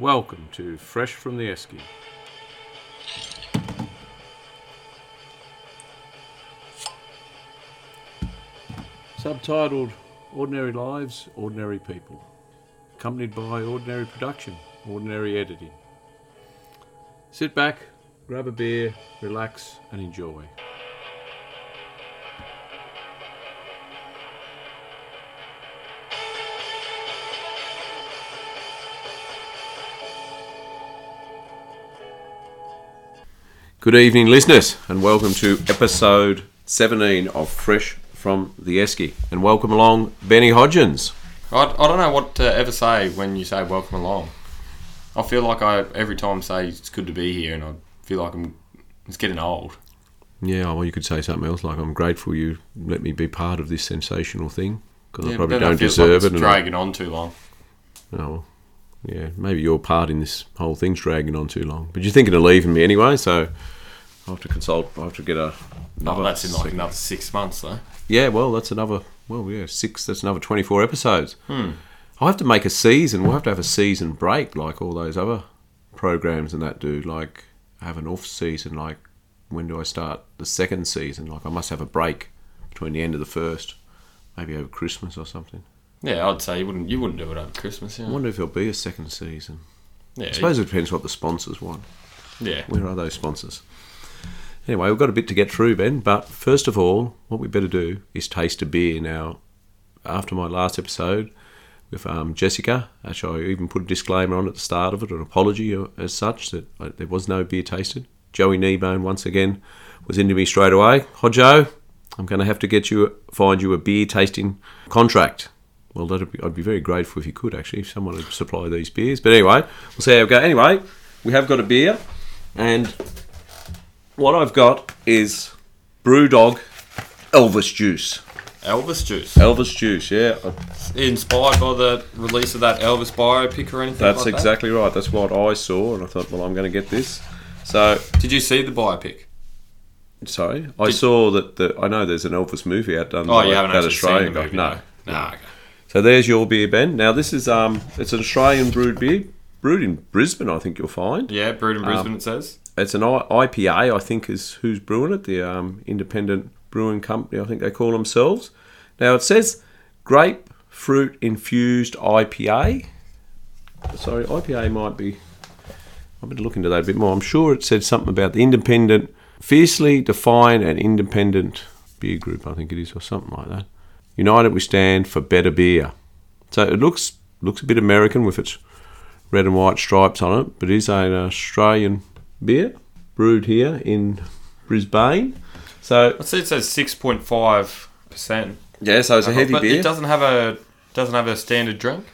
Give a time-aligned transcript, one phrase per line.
[0.00, 1.80] Welcome to Fresh from the Esky.
[9.18, 9.92] Subtitled
[10.34, 12.20] Ordinary Lives, Ordinary People.
[12.98, 15.70] Accompanied by ordinary production, ordinary editing.
[17.30, 17.78] Sit back,
[18.26, 18.92] grab a beer,
[19.22, 20.44] relax, and enjoy.
[33.84, 39.12] Good evening, listeners, and welcome to episode 17 of Fresh from the Esky.
[39.30, 41.12] And welcome along, Benny Hodgins.
[41.52, 44.30] I, I don't know what to ever say when you say welcome along.
[45.14, 47.74] I feel like I every time say it's good to be here, and I
[48.04, 48.56] feel like I'm
[49.06, 49.76] it's getting old.
[50.40, 53.28] Yeah, oh, well, you could say something else like, I'm grateful you let me be
[53.28, 54.80] part of this sensational thing
[55.12, 56.32] because I probably don't like deserve it's it.
[56.32, 57.34] and dragging on too long.
[58.14, 58.46] Oh, well,
[59.04, 61.90] yeah, maybe your part in this whole thing's dragging on too long.
[61.92, 63.48] But you're thinking of leaving me anyway, so
[64.26, 64.92] I'll have to consult.
[64.96, 65.52] I'll have to get a.
[66.00, 67.78] Another that's in like second- another six months though.
[68.08, 69.00] Yeah, well, that's another.
[69.28, 70.06] Well, yeah, six.
[70.06, 71.36] That's another twenty-four episodes.
[71.46, 71.72] Hmm.
[72.20, 73.22] I'll have to make a season.
[73.22, 75.42] We'll have to have a season break, like all those other
[75.96, 77.00] programs and that do.
[77.02, 77.44] Like
[77.80, 78.74] have an off season.
[78.74, 78.98] Like
[79.48, 81.26] when do I start the second season?
[81.26, 82.30] Like I must have a break
[82.70, 83.74] between the end of the first,
[84.36, 85.62] maybe over Christmas or something.
[86.04, 87.98] Yeah, I'd say you wouldn't you wouldn't do it over Christmas.
[87.98, 89.60] Yeah, I wonder if there'll be a second season.
[90.16, 91.82] yeah, I suppose it depends what the sponsors want.
[92.40, 92.64] yeah.
[92.68, 93.62] Where are those sponsors?
[94.68, 96.00] Anyway, we've got a bit to get through, Ben.
[96.00, 99.00] But first of all, what we better do is taste a beer.
[99.00, 99.38] Now,
[100.04, 101.30] after my last episode
[101.90, 105.10] with um, Jessica, actually, I even put a disclaimer on at the start of it,
[105.10, 108.06] an apology uh, as such that uh, there was no beer tasted.
[108.32, 109.62] Joey Kneebone once again
[110.06, 111.00] was into me straight away.
[111.16, 111.70] Hodjo,
[112.18, 114.58] I'm going to have to get you, find you a beer tasting
[114.88, 115.48] contract.
[115.94, 118.68] Well, that'd be, I'd be very grateful if you could actually, if someone would supply
[118.68, 119.20] these beers.
[119.20, 120.38] But anyway, we'll see how we go.
[120.38, 120.80] Anyway,
[121.22, 121.98] we have got a beer,
[122.56, 122.88] and
[124.16, 125.52] what I've got is
[126.04, 126.58] Brewdog
[127.32, 128.20] Elvis Juice.
[128.62, 130.36] Elvis juice, Elvis Juice, yeah.
[130.96, 133.98] inspired by the release of that Elvis biopic or anything.
[133.98, 134.38] That's like that?
[134.38, 134.90] exactly right.
[134.92, 137.20] That's what I saw, and I thought, well, I'm going to get this.
[137.64, 139.24] So, Did you see the biopic?
[140.24, 141.56] sorry, I saw that.
[141.56, 143.88] The, I know there's an Elvis movie out done Oh, by you haven't that actually
[143.96, 144.44] Australian seen the guy.
[144.46, 144.70] movie, No,
[145.06, 145.12] no.
[145.12, 145.38] Nah, okay.
[145.94, 146.96] So there's your beer, Ben.
[146.96, 149.26] Now this is um, it's an Australian brewed beer,
[149.60, 150.50] brewed in Brisbane.
[150.50, 151.30] I think you'll find.
[151.30, 152.14] Yeah, brewed in Um, Brisbane.
[152.14, 152.58] it says.
[152.76, 155.22] It's an IPA, I think, is who's brewing it.
[155.22, 158.50] The um, independent brewing company, I think they call themselves.
[158.98, 159.62] Now it says
[160.02, 162.86] grapefruit infused IPA.
[163.94, 165.18] Sorry, IPA might be.
[166.20, 167.12] I better look into that a bit more.
[167.12, 171.62] I'm sure it said something about the independent, fiercely defined and independent
[172.00, 172.48] beer group.
[172.48, 173.66] I think it is, or something like that.
[174.16, 175.92] United we stand for better beer.
[176.50, 178.58] So it looks looks a bit American with its
[179.30, 182.02] red and white stripes on it, but it is an Australian
[182.44, 182.74] beer
[183.14, 184.20] brewed here in
[184.68, 185.40] Brisbane.
[185.80, 188.56] So I see it says six point five percent.
[188.80, 189.78] yeah, so it's a uh, heavy but beer.
[189.78, 190.58] it doesn't have a
[190.94, 192.04] doesn't have a standard drink.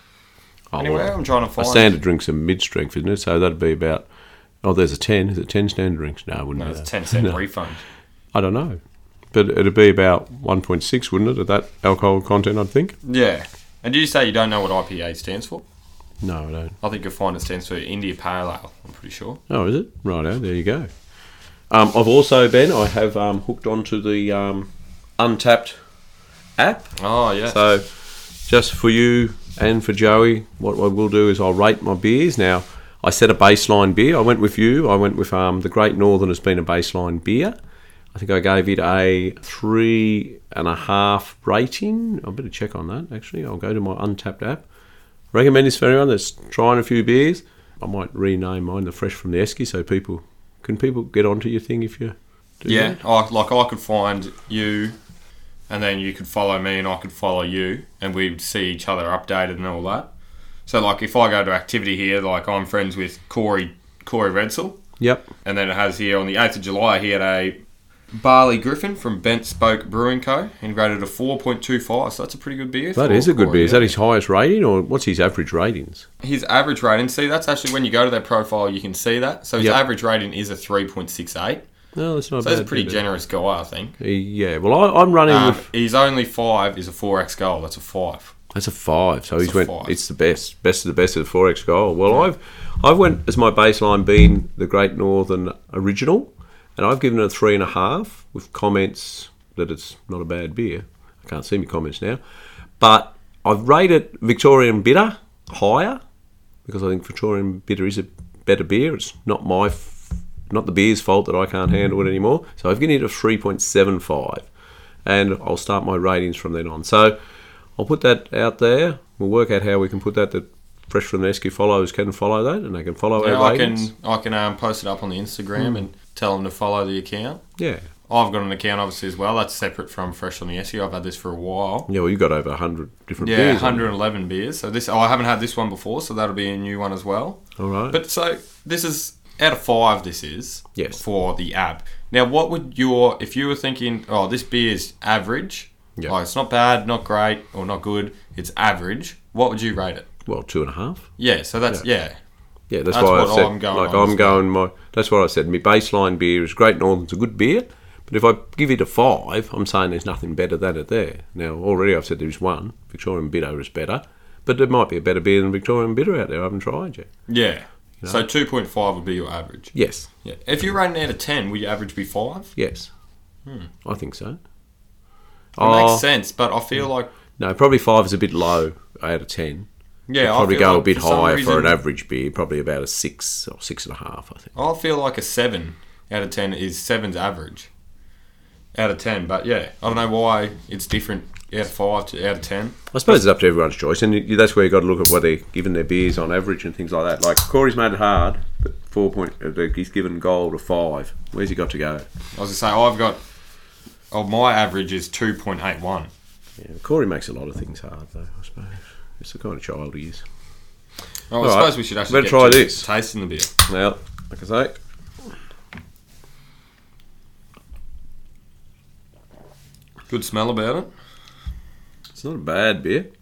[0.72, 1.65] Oh, Anyway, well, I'm trying to find.
[1.65, 1.69] a find.
[1.69, 3.17] standard drink's a mid strength, isn't it?
[3.19, 4.06] So that'd be about.
[4.62, 5.28] Oh, there's a ten.
[5.28, 6.27] Is it ten standard drinks?
[6.27, 6.87] No, it wouldn't No, be it's that.
[6.87, 7.37] ten cent No.
[7.37, 7.77] refund.
[8.34, 8.81] I don't know,
[9.32, 11.41] but it'd be about one point six, wouldn't it?
[11.41, 12.96] At that alcohol content, I'd think.
[13.06, 13.46] Yeah.
[13.82, 15.62] And did you say you don't know what IPA stands for?
[16.22, 16.72] No, I don't.
[16.82, 18.72] I think you'll find it stands for India Pale Ale.
[18.84, 19.38] I'm pretty sure.
[19.48, 19.88] Oh, is it?
[20.04, 20.86] Right, there you go.
[21.70, 22.72] Um, I've also been.
[22.72, 24.72] I have um, hooked onto the um,
[25.19, 25.76] Untappd
[26.58, 26.84] app.
[27.02, 27.48] Oh yeah.
[27.50, 27.78] So,
[28.48, 32.36] just for you and for Joey, what I will do is I'll rate my beers.
[32.36, 32.64] Now,
[33.02, 34.16] I set a baseline beer.
[34.16, 34.90] I went with you.
[34.90, 37.56] I went with um, the Great Northern has been a baseline beer.
[38.15, 42.21] I think I gave it a three and a half rating.
[42.26, 43.44] I better check on that actually.
[43.44, 44.65] I'll go to my Untappd app.
[45.32, 47.44] Recommend this for anyone that's trying a few beers.
[47.81, 50.22] I might rename mine the Fresh from the Esky so people
[50.62, 52.15] can people get onto your thing if you
[52.60, 52.94] do yeah.
[52.94, 53.04] that?
[53.04, 54.93] I, like I could find you,
[55.70, 58.88] and then you could follow me, and I could follow you, and we'd see each
[58.88, 60.12] other updated and all that.
[60.67, 64.76] So like if I go to activity here, like I'm friends with Corey Corey Redsell,
[64.99, 65.26] Yep.
[65.46, 67.61] and then it has here on the 8th of July, he had a
[68.12, 70.50] Barley Griffin from Bent Spoke Brewing Co.
[70.60, 72.92] and rated a 4.25, so that's a pretty good beer.
[72.92, 73.64] That is a good beer.
[73.64, 76.06] Is that his highest rating or what's his average ratings?
[76.22, 79.18] His average rating, see, that's actually when you go to their profile, you can see
[79.20, 79.46] that.
[79.46, 79.76] So his Yep.
[79.76, 81.60] average rating is a 3.68.
[81.96, 82.58] No, that's not So bad.
[82.58, 83.92] that's a pretty generous guy, I think.
[84.00, 85.68] Yeah, well, I, I'm running Um, with.
[85.72, 87.60] his only five is a 4x goal.
[87.62, 88.34] That's a five.
[88.54, 89.24] That's a five.
[89.26, 89.68] So he's went.
[89.68, 89.88] five.
[89.88, 91.94] It's the best, best of the best of the four X goal.
[91.94, 92.38] Well, I've,
[92.82, 96.32] I've went as my baseline being the Great Northern Original,
[96.76, 100.25] and I've given it a three and a half with comments that it's not a
[100.25, 100.87] bad beer.
[101.25, 102.19] I can't see my comments now,
[102.78, 103.14] but
[103.44, 105.19] I've rated Victorian Bitter
[105.50, 106.00] higher
[106.67, 108.05] because I think Victorian Bitter is a
[108.44, 108.94] better beer.
[108.94, 110.11] It's not my, f-
[110.52, 112.46] not the beer's fault that I can't handle it anymore.
[112.56, 114.49] So I've given it a three point seven five,
[115.05, 116.84] and I'll start my ratings from then on.
[116.84, 117.19] So
[117.78, 118.99] I'll put that out there.
[119.19, 120.31] We'll work out how we can put that.
[120.31, 120.44] That
[120.88, 123.56] fresh from the Esky followers can follow that, and they can follow Yeah, our I
[123.56, 123.76] can.
[124.05, 126.98] I can um, post it up on the Instagram and tell them to follow the
[126.98, 127.42] account.
[127.58, 127.80] Yeah,
[128.10, 129.36] I've got an account obviously as well.
[129.36, 130.84] That's separate from Fresh on the Esky.
[130.84, 131.86] I've had this for a while.
[131.88, 132.00] yeah.
[132.00, 133.60] Well, you got over hundred different Yeah, beers.
[133.60, 134.58] haven't 111 beers.
[134.60, 136.92] So this oh, I haven't had this one before, so that'll be a new one
[136.92, 137.42] as well.
[137.58, 137.92] All right.
[137.92, 140.02] But so this is out of five.
[140.02, 141.00] This is Yes.
[141.00, 141.86] for the app.
[142.12, 146.10] Now, what would your if you were thinking, oh, this beer is average, Yeah.
[146.10, 149.18] like it's not bad, not great, or not good, it's average.
[149.32, 150.06] What would you rate it?
[150.26, 151.10] well, two and a half.
[151.16, 151.94] Yeah, so that's yeah.
[151.94, 152.14] Yeah,
[152.70, 153.44] that's, That's why I said.
[153.44, 154.70] I'm going like I'm going my.
[154.93, 155.49] That's what I said.
[155.49, 157.67] My baseline beer is Great Northern's a good beer,
[158.06, 161.20] but if I give it a five, I'm saying there's nothing better than it there.
[161.34, 164.02] Now already I've said there's one Victorian Bitter is better,
[164.44, 166.40] but there might be a better beer than Victorian Bitter out there.
[166.40, 167.08] I haven't tried yet.
[167.28, 167.64] Yeah.
[168.02, 169.70] So 2.5 would be your average.
[169.75, 170.37] Yes, Yeah.
[170.46, 172.55] If you're rating out of 10, would your average be 5?
[172.56, 172.93] yes,
[173.44, 173.64] hmm.
[173.84, 174.31] I think so.
[174.31, 174.38] It
[175.58, 175.96] Oh, makes ah.
[175.99, 176.93] sense, but I feel hmm.
[176.93, 179.67] like no, probably five is a bit low out of ten.
[180.10, 182.82] Yeah, I probably go like a bit for higher for an average beer, probably about
[182.82, 184.32] a six or six and a half.
[184.34, 184.56] I think.
[184.56, 185.76] I feel like a 7
[186.10, 187.70] out of 10 is seven's average.
[188.78, 192.28] Out of 10, but yeah, I don't know why it's different out of 5 to
[192.28, 192.72] out of 10.
[192.94, 195.10] I suppose it's up to everyone's choice, and that's where you got to look at
[195.10, 197.26] what they're giving their beers on average and things like that.
[197.26, 201.12] Like Corey's made it hard, but four point, uh, he's given gold a five.
[201.32, 202.00] Where's he got to go?
[202.36, 203.16] I was to say, I've got,
[204.12, 206.06] oh, my average is 2.81.
[206.58, 208.28] Yeah, Corey makes a lot of things hard, though.
[208.38, 208.64] I suppose
[209.20, 210.22] it's the kind of child he is.
[211.31, 212.84] Oh, I All right, suppose we should actually better get try this.
[212.84, 213.46] tasting the beer.
[213.70, 213.96] Now,
[214.31, 214.75] like I say,
[220.11, 220.88] Good smell about it.
[222.08, 223.12] it's not a bad beer.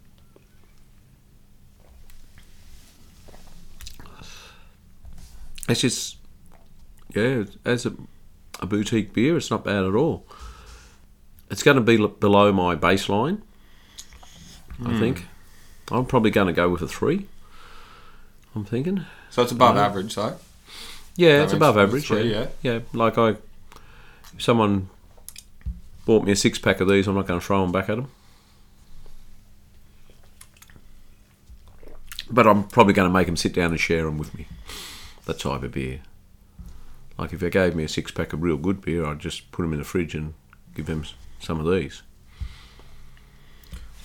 [5.69, 6.17] It's just,
[7.15, 7.93] yeah, as a,
[8.61, 10.25] a boutique beer, it's not bad at all.
[11.51, 13.43] It's going to be l- below my baseline,
[14.83, 14.99] I hmm.
[14.99, 15.27] think.
[15.91, 17.27] I'm probably going to go with a three.
[18.55, 19.05] I'm thinking.
[19.31, 19.87] So it's above Yeah.
[19.87, 20.37] average, though.
[21.17, 22.07] Yeah, That it's above average.
[22.07, 22.47] three, yeah.
[22.63, 24.89] yeah, like I, if someone
[26.07, 27.97] bought me a six pack of these, I'm not going to throw them back at
[27.97, 28.09] them.
[32.31, 34.47] But I'm probably going to make them sit down and share them with me.
[35.25, 36.01] That type of beer.
[37.19, 39.63] Like if they gave me a six pack of real good beer, I'd just put
[39.63, 40.35] them in the fridge and
[40.75, 41.05] give them
[41.41, 42.03] some of these.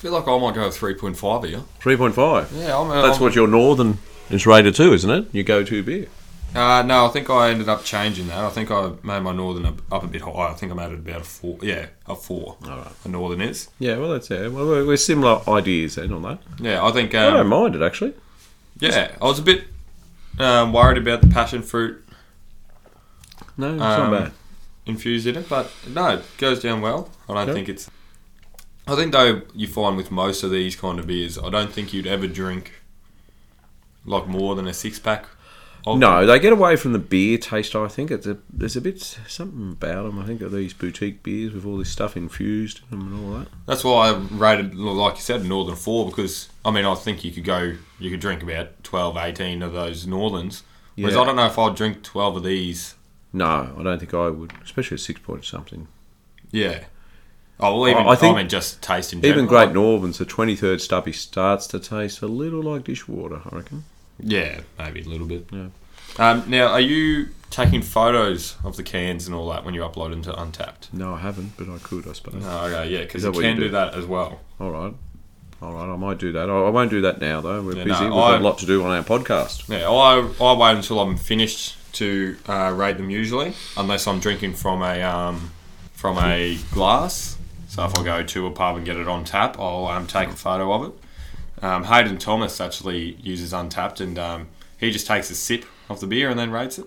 [0.04, 1.62] I feel like I might go with 3.5 here.
[1.80, 2.52] Three point five.
[2.52, 5.28] Yeah, I'm, That's I'm- what your northern is rated to, isn't it?
[5.34, 6.08] Your go-to beer.
[6.54, 8.40] Uh, no, I think I ended up changing that.
[8.40, 10.50] I think I made my northern up, up a bit higher.
[10.50, 11.58] I think I made it about a four.
[11.62, 12.58] Yeah, a four.
[12.66, 12.92] All right.
[13.06, 13.70] A northern is.
[13.80, 14.52] Yeah, well, that's it.
[14.52, 16.40] Well, we're we're similar ideas then on that.
[16.60, 17.16] Yeah, I think.
[17.16, 18.14] I don't Um, mind it actually.
[18.82, 19.64] yeah, I was a bit
[20.38, 22.04] um, worried about the passion fruit
[23.56, 24.32] No, it's Um, not bad.
[24.86, 27.10] infused in it, but no, it goes down well.
[27.30, 27.90] I don't think it's.
[28.88, 31.94] I think though you find with most of these kind of beers, I don't think
[31.94, 32.74] you'd ever drink
[34.06, 35.26] like more than a six pack.
[35.88, 37.76] of No, they get away from the beer taste.
[37.76, 40.20] I think it's a, there's a bit something about them.
[40.20, 43.40] I think of these boutique beers with all this stuff infused in them and all
[43.40, 43.48] that.
[43.66, 47.32] That's why I rated, like you said, Northern 4 because, I mean, I think you
[47.32, 50.64] could go, you could drink about 12, 18 of those Northerns.
[50.96, 51.22] Whereas Yeah.
[51.22, 52.96] I don't know if I'd drink 12 of these.
[53.32, 55.88] No, I don't think I would, especially at six point something.
[56.52, 56.84] Yeah.
[57.60, 59.38] Oh, well, even, I I, think mean, just taste in general.
[59.40, 59.48] Even.
[59.48, 63.42] Great Northerns, the twenty third stubby starts to taste a little like dishwater.
[63.50, 63.86] I reckon.
[64.20, 65.48] Yeah, maybe a little bit.
[65.52, 65.68] Yeah.
[66.20, 70.12] Um, now, are you taking photos of the cans and all that when you upload
[70.12, 70.94] them to Untappd?
[70.94, 72.44] No, I haven't, but I could, I suppose.
[72.46, 73.70] Oh, okay, yeah, because you what you can do do?
[73.72, 74.40] that as well.
[74.60, 74.94] All right,
[75.62, 76.50] all right, I might do that.
[76.50, 77.62] I, I won't do that now though.
[77.62, 78.04] We're Yeah, busy.
[78.04, 79.68] no, We've got a lot to do on our podcast.
[79.70, 84.54] Yeah, I, I wait until I'm finished to uh, rate them usually, unless I'm drinking
[84.54, 85.52] from a um,
[85.94, 87.38] from a glass.
[87.74, 90.30] So if I go to a pub and get it on tap, I'll um, take
[90.30, 91.66] a photo of it.
[91.66, 96.06] Um, Hayden Thomas actually uses Untappd, and um, he just takes a sip of the
[96.06, 96.86] beer and then rates it.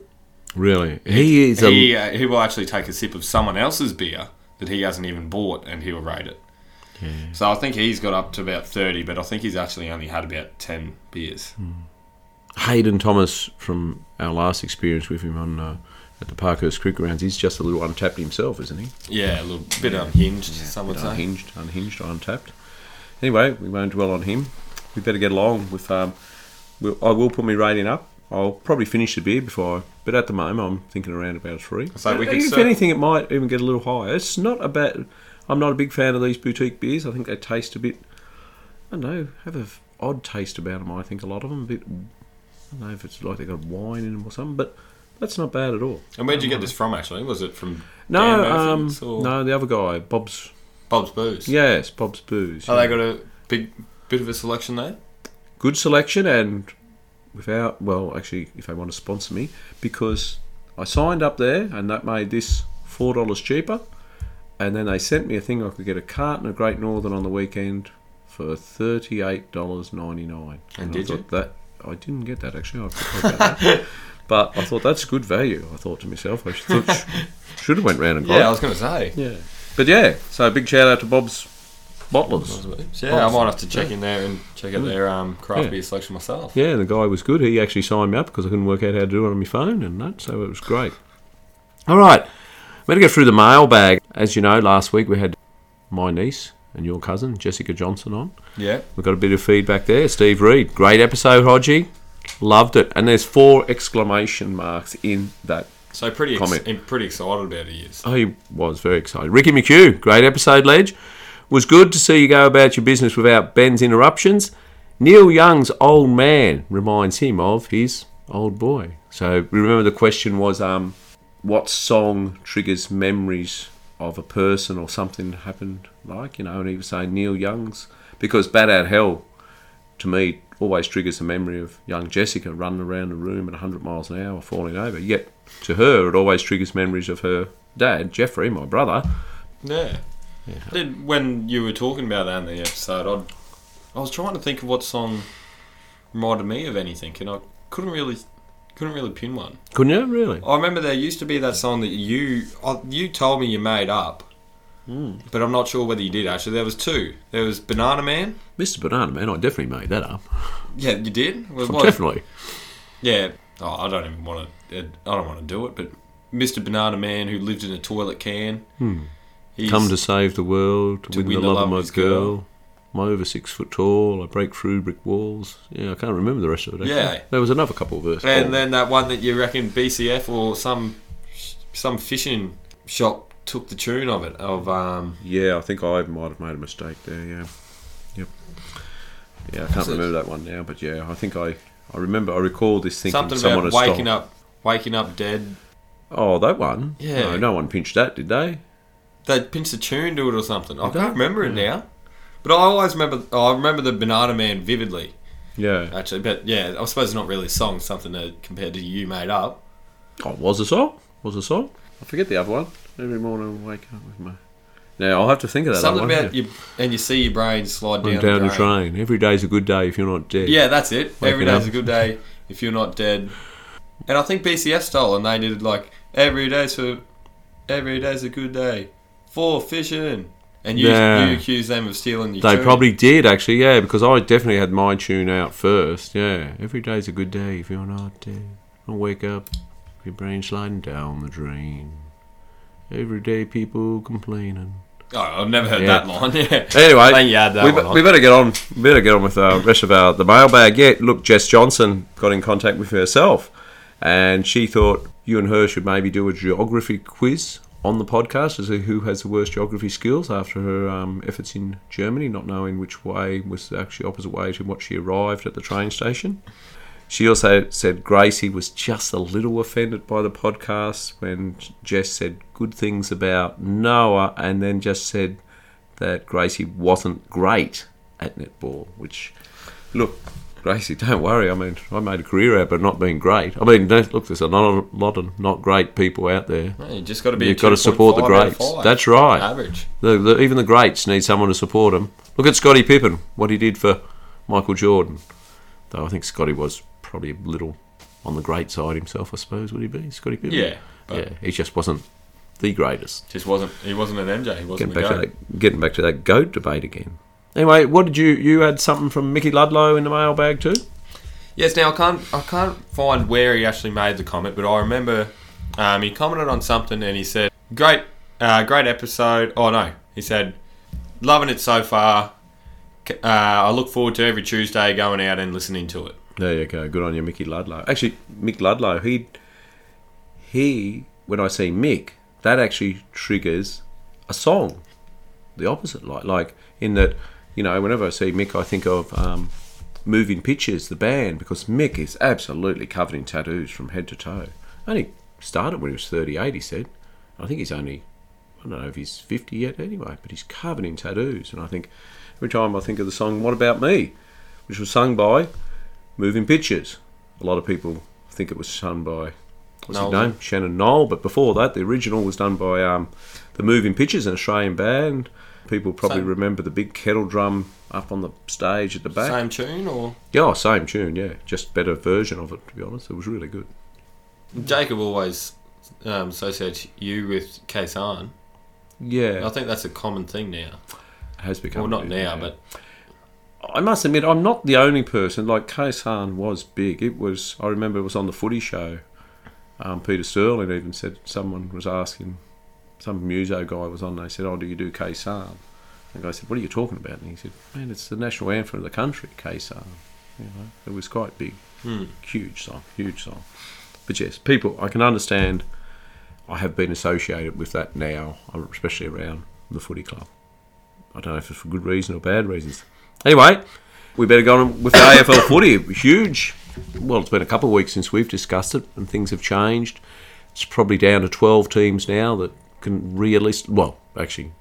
[0.55, 3.93] Really, he is a He uh, he will actually take a sip of someone else's
[3.93, 4.29] beer
[4.59, 6.41] that he hasn't even bought, and he'll rate it.
[7.33, 10.07] So I think he's got up to about thirty, but I think he's actually only
[10.07, 11.53] had about ten beers.
[12.59, 15.77] Hayden Thomas from our last experience with him on uh,
[16.21, 17.21] at the Parkhurst Cricket Grounds.
[17.21, 18.89] He's just a little untapped himself, isn't he?
[19.09, 21.09] Yeah, a little bit unhinged, some would say.
[21.09, 22.53] unhinged, unhinged, untapped.
[23.23, 24.47] Anyway, we won't dwell on him.
[24.95, 25.91] We better get along with.
[25.91, 26.15] Um,
[26.81, 28.09] we'll, I will put my rating up.
[28.31, 31.55] I'll probably finish the beer before, I, but at the moment I'm thinking around about
[31.55, 31.91] a three.
[31.95, 34.17] So we if anything, it might even get a little higher.
[34.17, 35.07] It's not a bad.
[35.49, 37.07] I'm not a big fan of these boutique beers.
[37.07, 37.99] I think they taste a bit.
[38.91, 39.67] I don't know, have a
[40.01, 40.91] odd taste about them.
[40.91, 43.45] I think a lot of them a bit I don't know if it's like they
[43.45, 44.77] got wine in them or something, but
[45.19, 46.01] that's not bad at all.
[46.19, 46.95] And where'd you get this from?
[46.95, 50.51] Actually, was it from No, Dan um, Murphy's or no, the other guy, Bob's.
[50.89, 51.49] Bob's Booze?
[51.49, 52.69] Yes, Bob's Booze.
[52.69, 52.83] Oh, yeah.
[52.83, 53.73] they got a big
[54.09, 54.97] bit of a selection there.
[55.59, 56.65] good selection and
[57.35, 59.49] without well actually if they want to sponsor me
[59.81, 60.39] because
[60.79, 63.81] I signed up there and that made this four dollars cheaper
[64.61, 67.13] and then they sent me a thing I could get a carton of Great Northern
[67.13, 67.91] on the weekend
[68.27, 70.61] for thirty eight dollars ninety nine.
[70.79, 71.17] And I did you?
[71.17, 71.53] thought that
[71.85, 73.85] I didn't get that actually I forgot about that.
[74.29, 75.67] But I thought that's good value.
[75.73, 76.85] I thought to myself I should,
[77.61, 79.13] should have went round and got Yeah, I was going to say.
[79.15, 79.37] Yeah.
[79.77, 81.47] But yeah, so big shout out to Bob's
[82.13, 83.03] Bottlers.
[83.03, 85.71] Yeah, I might have to check in there and check out their um, craft Yeah.
[85.71, 86.57] beer selection myself.
[86.57, 87.41] Yeah, the guy was good.
[87.41, 89.39] He actually signed me up because I couldn't work out how to do it on
[89.39, 90.93] my phone and that, so it was great.
[91.89, 92.23] All right,
[92.87, 94.01] we're going to go through the mailbag.
[94.15, 95.37] As you know, last week we had
[95.91, 98.33] my niece and your cousin, Jessica Johnson, on.
[98.57, 98.81] Yeah.
[98.97, 100.07] We got a bit of feedback there.
[100.09, 101.89] Steve Reed, great episode, Hodgie.
[102.41, 102.93] Loved it.
[102.95, 105.67] And there's four exclamation marks in that.
[105.93, 106.63] So pretty Comment.
[106.67, 107.69] I'm pretty excited about it.
[107.69, 108.03] He is.
[108.05, 109.31] Oh, he was very excited.
[109.31, 110.95] Ricky McHugh, great episode, Ledge.
[111.49, 114.51] Was good to see you go about your business without Ben's interruptions.
[114.99, 118.97] Neil Young's old man reminds him of his old boy.
[119.11, 120.95] So we remember the question was, um,
[121.43, 123.69] what song triggers memories
[124.01, 127.89] of a person or something happened like, you know, and he was saying Neil Young's
[128.19, 129.23] because Bad Out Hell
[129.99, 133.83] to me always triggers the memory of young Jessica running around the room at 100
[133.83, 134.99] miles an hour falling over.
[134.99, 135.29] Yet
[135.63, 139.03] to her it always triggers memories of her dad, Jeffrey, my brother.
[139.63, 139.99] Yeah.
[140.73, 143.33] Did when you were talking about that in the episode, I'd,
[143.97, 145.23] I was trying to think of what song
[146.13, 148.17] reminded me of anything, and I couldn't really
[148.77, 149.59] couldn't really pin one.
[149.75, 150.41] Couldn't you really?
[150.47, 153.59] I remember there used to be that song that you uh, you told me you
[153.59, 154.23] made up,
[154.87, 155.15] Hmm.
[155.33, 156.53] but I'm not sure whether you did actually.
[156.55, 157.15] There was two.
[157.33, 158.39] There was Banana Man.
[158.59, 158.81] Mr.
[158.81, 160.23] Banana Man, I definitely made that up.
[160.77, 161.51] Yeah, you did.
[161.55, 162.23] Well, what- Definitely.
[163.03, 163.33] Yeah.
[163.61, 164.79] Oh, I don't even want to.
[164.79, 165.75] Uh, I don't want to do it.
[165.75, 165.91] But
[166.33, 166.63] Mr.
[166.63, 168.65] Banana Man, who lived in a toilet can.
[168.79, 169.03] Hmm.
[169.57, 172.37] He's, Come to save the world, to, win, the love, of my his girl.
[172.37, 172.47] girl.
[172.93, 174.23] I'm over six foot tall.
[174.23, 175.59] I break through brick walls.
[175.71, 176.81] Yeah, I can't remember the rest of it.
[176.83, 176.95] Actually.
[176.97, 177.23] Yeah.
[177.31, 178.25] there was another couple of verses.
[178.25, 180.97] And then that one that you reckon BCF or some
[181.73, 186.29] some fishing shop took the tune of it of um yeah, I think I might
[186.29, 187.25] have made a mistake there.
[187.25, 187.47] Yeah,
[188.17, 188.29] yep.
[189.53, 191.57] Yeah, I can't it- remember that one now, but yeah, I think I
[191.95, 194.27] I remember I recall this thinking something someone about waking stopped.
[194.27, 194.35] up
[194.65, 195.57] waking up dead.
[196.11, 196.97] Oh, that one.
[196.99, 197.21] Yeah.
[197.21, 198.59] No, no one pinched that, did they?
[199.27, 200.79] They pinched a tune to it or something.
[200.81, 201.85] I Did can't remember it now.
[202.45, 205.15] But I always remember I remember the Banana Man vividly,
[205.57, 205.91] Yeah.
[205.93, 206.21] actually.
[206.21, 209.31] But yeah, I suppose it's not really a song, something that compared to you made
[209.31, 209.63] up.
[210.25, 210.99] Oh, was a song?
[211.25, 211.71] Was a song?
[212.01, 212.67] I forget the other one.
[212.99, 214.33] Every morning I wake up with my.
[214.99, 215.81] Now I'll have to think of that.
[215.81, 216.47] Something about you
[216.79, 218.93] and you see your brain slide down, down the the drain.
[218.93, 219.01] train.
[219.01, 220.49] Every day's a good day if you're not dead.
[220.49, 221.21] Yeah, that's it.
[221.21, 221.69] Waking Every day's up.
[221.69, 223.29] a good day if you're not dead.
[224.09, 226.99] And I think BCF stole and they did like every day's for
[227.69, 228.89] every day's a good day
[229.31, 230.31] for fishing.
[230.65, 231.29] And you Yeah.
[231.29, 232.65] you accuse them of stealing your They tune.
[232.65, 236.15] probably did actually, yeah, because I definitely had my tune out first.
[236.15, 238.43] Yeah, every day's a good day if you're not dead.
[238.89, 239.51] I wake up,
[240.05, 241.93] your brain sliding down the drain.
[242.91, 244.75] Every day people complaining.
[245.15, 245.87] Oh, I've never heard Yeah.
[245.87, 246.33] that line.
[246.35, 246.67] Yeah.
[246.75, 247.95] Anyway, I think you had that we, one be- on.
[247.95, 248.53] we better get on.
[248.77, 250.77] We better get on with the rest of our the mailbag.
[250.79, 253.51] Yeah, look, Jess Johnson got in contact with herself,
[254.01, 258.59] and she thought you and her should maybe do a geography quiz on the podcast
[258.59, 262.47] as to who has the worst geography skills after her um, efforts in Germany, not
[262.47, 266.43] knowing which way was actually opposite way to what she arrived at the train station.
[267.09, 272.39] She also said Gracie was just a little offended by the podcast when Jess said
[272.53, 275.39] good things about Noah and then just said
[275.97, 277.87] that Gracie wasn't great
[278.19, 279.33] at netball, which,
[279.95, 280.19] look,
[280.63, 281.49] Gracie, don't worry.
[281.49, 283.57] I mean, I made a career out of not being great.
[283.61, 286.75] I mean, look, there's a lot of, lot of not great people out there.
[286.77, 287.47] No, you just got to be.
[287.47, 288.85] You've got to support the 2.5 out of greats.
[288.85, 289.41] That's right.
[289.41, 289.87] Average.
[290.01, 292.11] The, the, even the greats need someone to support them.
[292.37, 294.01] Look at Scottie Pippen, what he did for
[294.49, 295.19] Michael Jordan.
[295.91, 296.83] Though I think Scottie was
[297.17, 297.77] probably a little
[298.27, 300.11] on the great side himself, I suppose, would he be?
[300.11, 300.59] Scottie Pippen?
[300.59, 302.03] Yeah, but yeah, he just wasn't
[302.59, 303.29] the greatest.
[303.31, 303.73] just wasn't.
[303.83, 304.59] He wasn't an MJ.
[304.59, 307.19] He wasn't Getting the back, to that, getting back to that goat debate again.
[307.55, 310.75] Anyway, what did you you had something from Mickey Ludlow in the mailbag too?
[311.55, 311.75] Yes.
[311.75, 312.21] Now I can't.
[312.35, 315.29] I can't find where he actually made the comment, but I remember
[315.79, 318.03] um, he commented on something and he said, "Great,
[318.41, 320.53] uh, great episode." Oh no, he said,
[321.23, 322.33] "Loving it so far."
[323.09, 326.17] Uh, I look forward to every Tuesday going out and listening to it.
[326.39, 326.89] There you go.
[326.89, 327.85] Good on you, Mickey Ludlow.
[327.89, 329.27] Actually, Mick Ludlow, he
[330.53, 332.11] he when I see Mick,
[332.43, 333.83] that actually triggers
[334.29, 334.83] a song.
[335.57, 337.17] The opposite, like like in that,
[337.55, 339.49] you know, whenever I see Mick, I think of um,
[340.05, 344.49] Moving Pictures, the band, because Mick is absolutely covered in tattoos from head to toe.
[344.87, 346.87] Only started when he was 38, he said.
[347.39, 348.03] I think he's only,
[348.61, 351.53] I don't know if he's 50 yet anyway, but he's covered in tattoos.
[351.53, 351.91] And I think
[352.37, 354.13] every time I think of the song What About Me,
[354.67, 355.49] which was sung by
[356.17, 356.99] Moving Pictures,
[357.41, 359.33] a lot of people think it was sung by,
[359.87, 360.39] what's his name?
[360.41, 361.07] Shannon Noll.
[361.07, 363.09] But before that, the original was done by um,
[363.55, 365.29] the Moving Pictures, an Australian band.
[365.69, 366.27] People probably Same.
[366.27, 369.31] remember the big kettle drum up on the stage at the back.
[369.31, 371.35] Same tune or Yeah, oh, same tune, yeah.
[371.45, 373.11] Just better version of it, to be honest.
[373.11, 373.67] It was really good.
[374.65, 375.55] Jacob always
[376.05, 378.31] um, associates you with Khe Sanh.
[379.01, 380.79] Yeah, I think that's a common thing now.
[380.89, 381.83] it has become.
[381.83, 382.37] Well, not now, yeah.
[382.37, 382.59] but
[383.63, 385.47] I must admit, I'm not the only person.
[385.47, 387.03] Like Khe Sanh was big.
[387.03, 387.57] It was.
[387.61, 388.99] I remember it was on the Footy Show.
[389.81, 392.39] Um, Peter Sterling even said someone was asking,
[392.99, 394.17] some muso guy was on.
[394.17, 395.57] They said, "Oh, do you do Khe Sanh?"
[396.15, 398.17] And the guy said, "What are you talking about?" And he said, "Man, it's the
[398.17, 399.87] national anthem of the country, Khe Sanh."
[400.39, 402.05] You know, it was quite big, hmm.
[402.23, 403.43] huge song, huge song.
[404.07, 405.65] But yes, people, I can understand.
[406.49, 408.37] I have been associated with that now,
[408.71, 410.29] especially around the footy club.
[411.13, 412.85] I don't know if it's for good reason or bad reasons.
[413.25, 413.61] Anyway,
[414.17, 415.79] we better go on with the AFL footy.
[415.95, 416.55] Huge.
[417.01, 420.01] Well, it's been a couple of weeks since we've discussed it, and things have changed.
[420.53, 424.53] It's probably down to 12 teams now that can realistically, well, actually,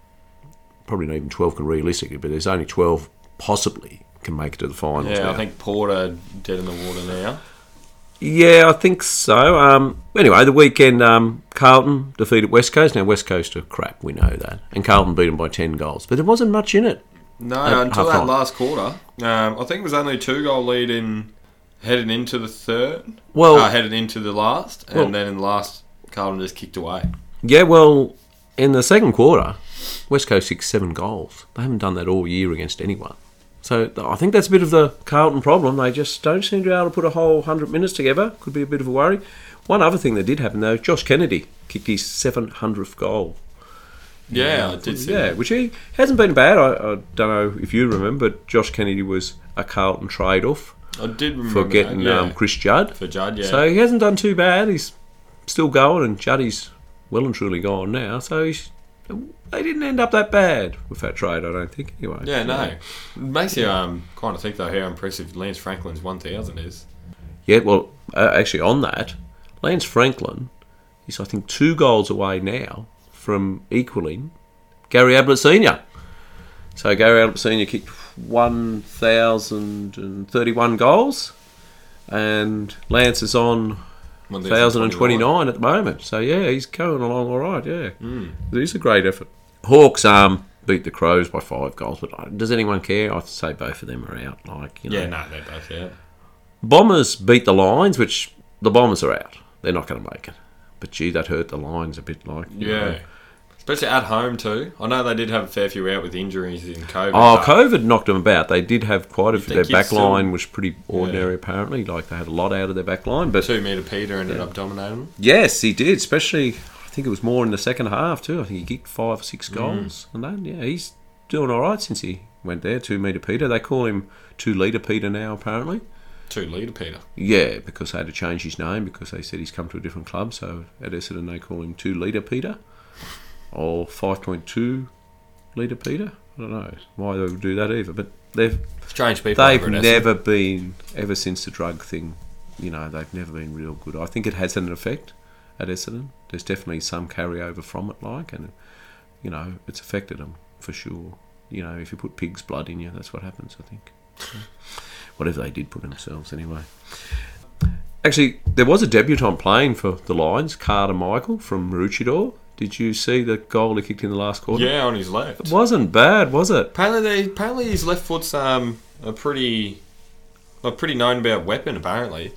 [0.88, 4.68] probably not even 12 can realistically, but there's only 12 possibly can make it to
[4.68, 5.18] the finals.
[5.18, 5.32] yeah, now.
[5.32, 7.40] I think Porter dead in the water now.
[8.20, 9.60] Yeah, I think so.
[9.60, 12.96] Um, anyway, the weekend, um, Carlton defeated West Coast.
[12.96, 14.62] Now, West Coast are crap, we know that.
[14.72, 16.06] And Carlton beat them by 10 goals.
[16.06, 17.06] But there wasn't much in it.
[17.40, 18.28] No, At until that half-time.
[18.28, 18.96] last quarter.
[19.22, 21.34] Um, I think it was only a two goal lead in
[21.84, 23.04] heading into the third.
[23.34, 26.78] Well- uh, headed into the last, and Well- then in the last, Carlton just kicked
[26.78, 27.10] away.
[27.44, 28.16] Yeah, well,
[28.58, 29.56] in the second quarter,
[30.10, 31.46] West Coast kicked seven goals.
[31.56, 33.16] They haven't done that all year against anyone.
[33.62, 35.78] So I think that's a bit of the Carlton problem.
[35.78, 38.32] They just don't seem to be able to put a whole 100 minutes together.
[38.40, 39.20] Could be a bit of a worry.
[39.66, 43.36] One other thing that did happen, though, Josh Kennedy kicked his 700th goal.
[44.30, 45.38] Yeah, I did see Yeah, that.
[45.38, 46.58] which he hasn't been bad.
[46.58, 50.76] I, I don't know if you remember, but Josh Kennedy was a Carlton trade off
[51.00, 52.20] I did remember for getting that, yeah.
[52.20, 52.96] um, Chris Judd.
[52.96, 53.38] for Judd.
[53.38, 54.70] Yeah, So he hasn't done too bad.
[54.70, 54.94] He's
[55.46, 56.70] still going, and Juddy's
[57.10, 58.20] well and truly gone now.
[58.20, 58.72] So he's,
[59.08, 61.94] they didn't end up that bad with that trade, I don't think.
[62.00, 62.22] Anyway.
[62.24, 62.80] yeah, no, it
[63.22, 66.86] makes you um kind of think though how impressive Lance Franklin's one thousand is.
[67.46, 69.14] Yeah, well, uh, actually, on that,
[69.62, 70.50] Lance Franklin
[71.08, 72.88] is, I think, two goals away now
[73.26, 74.32] from equaling
[74.90, 75.82] Gary Ablett Senior.
[76.76, 81.34] So Gary Ablett Senior kicked 1,031 goals,
[82.08, 83.78] and Lance is on
[84.30, 86.02] 1,029 at the moment.
[86.02, 87.66] So yeah, he's going along all right.
[87.66, 88.32] Yeah, Mm.
[88.52, 89.28] it is a great effort.
[89.66, 93.14] Hawks um beat the Crows by five goals, but uh, does anyone care?
[93.14, 94.40] I'd say both of them are out.
[94.48, 95.90] Like you know, Yeah, no, they're both yeah.
[96.64, 99.38] Bombers beat the Lions, which the Bombers are out.
[99.62, 100.34] They're not going to make it.
[100.80, 102.26] But gee, that hurt the Lions a bit.
[102.28, 102.68] Like Yeah.
[102.68, 102.98] know.
[103.68, 104.74] Especially at home too.
[104.80, 107.12] I know they did have a fair few out with injuries in COVID.
[107.16, 108.48] Oh, COVID knocked them about.
[108.48, 109.56] They did have quite a few.
[109.56, 111.84] Their back still- line was pretty ordinary, apparently.
[111.84, 113.32] Like they had a lot out of their back line.
[113.32, 115.08] But Two meter Peter ended up dominating them.
[115.18, 115.98] yes, he did.
[115.98, 118.40] Especially, I think it was more in the second half too.
[118.40, 119.56] I think he kicked five or six Mm.
[119.56, 120.94] goals, and then yeah, he's
[121.28, 122.80] doing all right since he went there.
[122.80, 123.48] Two meter Peter.
[123.48, 125.82] They call him two liter Peter now, apparently.
[126.30, 127.00] Two leader Peter.
[127.16, 129.80] Yeah, because they had to change his name because they said he's come to a
[129.80, 130.34] different club.
[130.36, 132.58] So at Essendon they call him two litre Peter
[133.52, 134.90] or five point two
[135.56, 136.12] litre Peter.
[136.38, 139.46] I don't know why they would do that either, but they've Strange people.
[139.46, 142.16] they've never been ever since the drug thing.
[142.60, 143.96] You know, they've never been real good.
[143.96, 145.14] I think it has an effect
[145.60, 146.08] at Essendon.
[146.30, 148.52] There's definitely some carryover from it, like, and
[149.24, 151.18] you know, it's affected them for sure.
[151.50, 153.56] You know, if you put pig's blood in you, that's what happens.
[153.60, 153.92] I think.
[155.18, 156.62] Whatever they did put themselves, anyway.
[158.04, 162.34] Actually, there was a debutant playing for the Lions, Carter Michael from Maroochydore.
[162.58, 164.64] Did you see the goal he kicked in the last quarter?
[164.64, 165.42] Yeah, on his left.
[165.42, 166.68] It wasn't bad, was it?
[166.68, 169.82] Apparently, they, apparently his left foot's um a pretty,
[170.64, 171.76] a pretty known about weapon.
[171.76, 172.32] Apparently,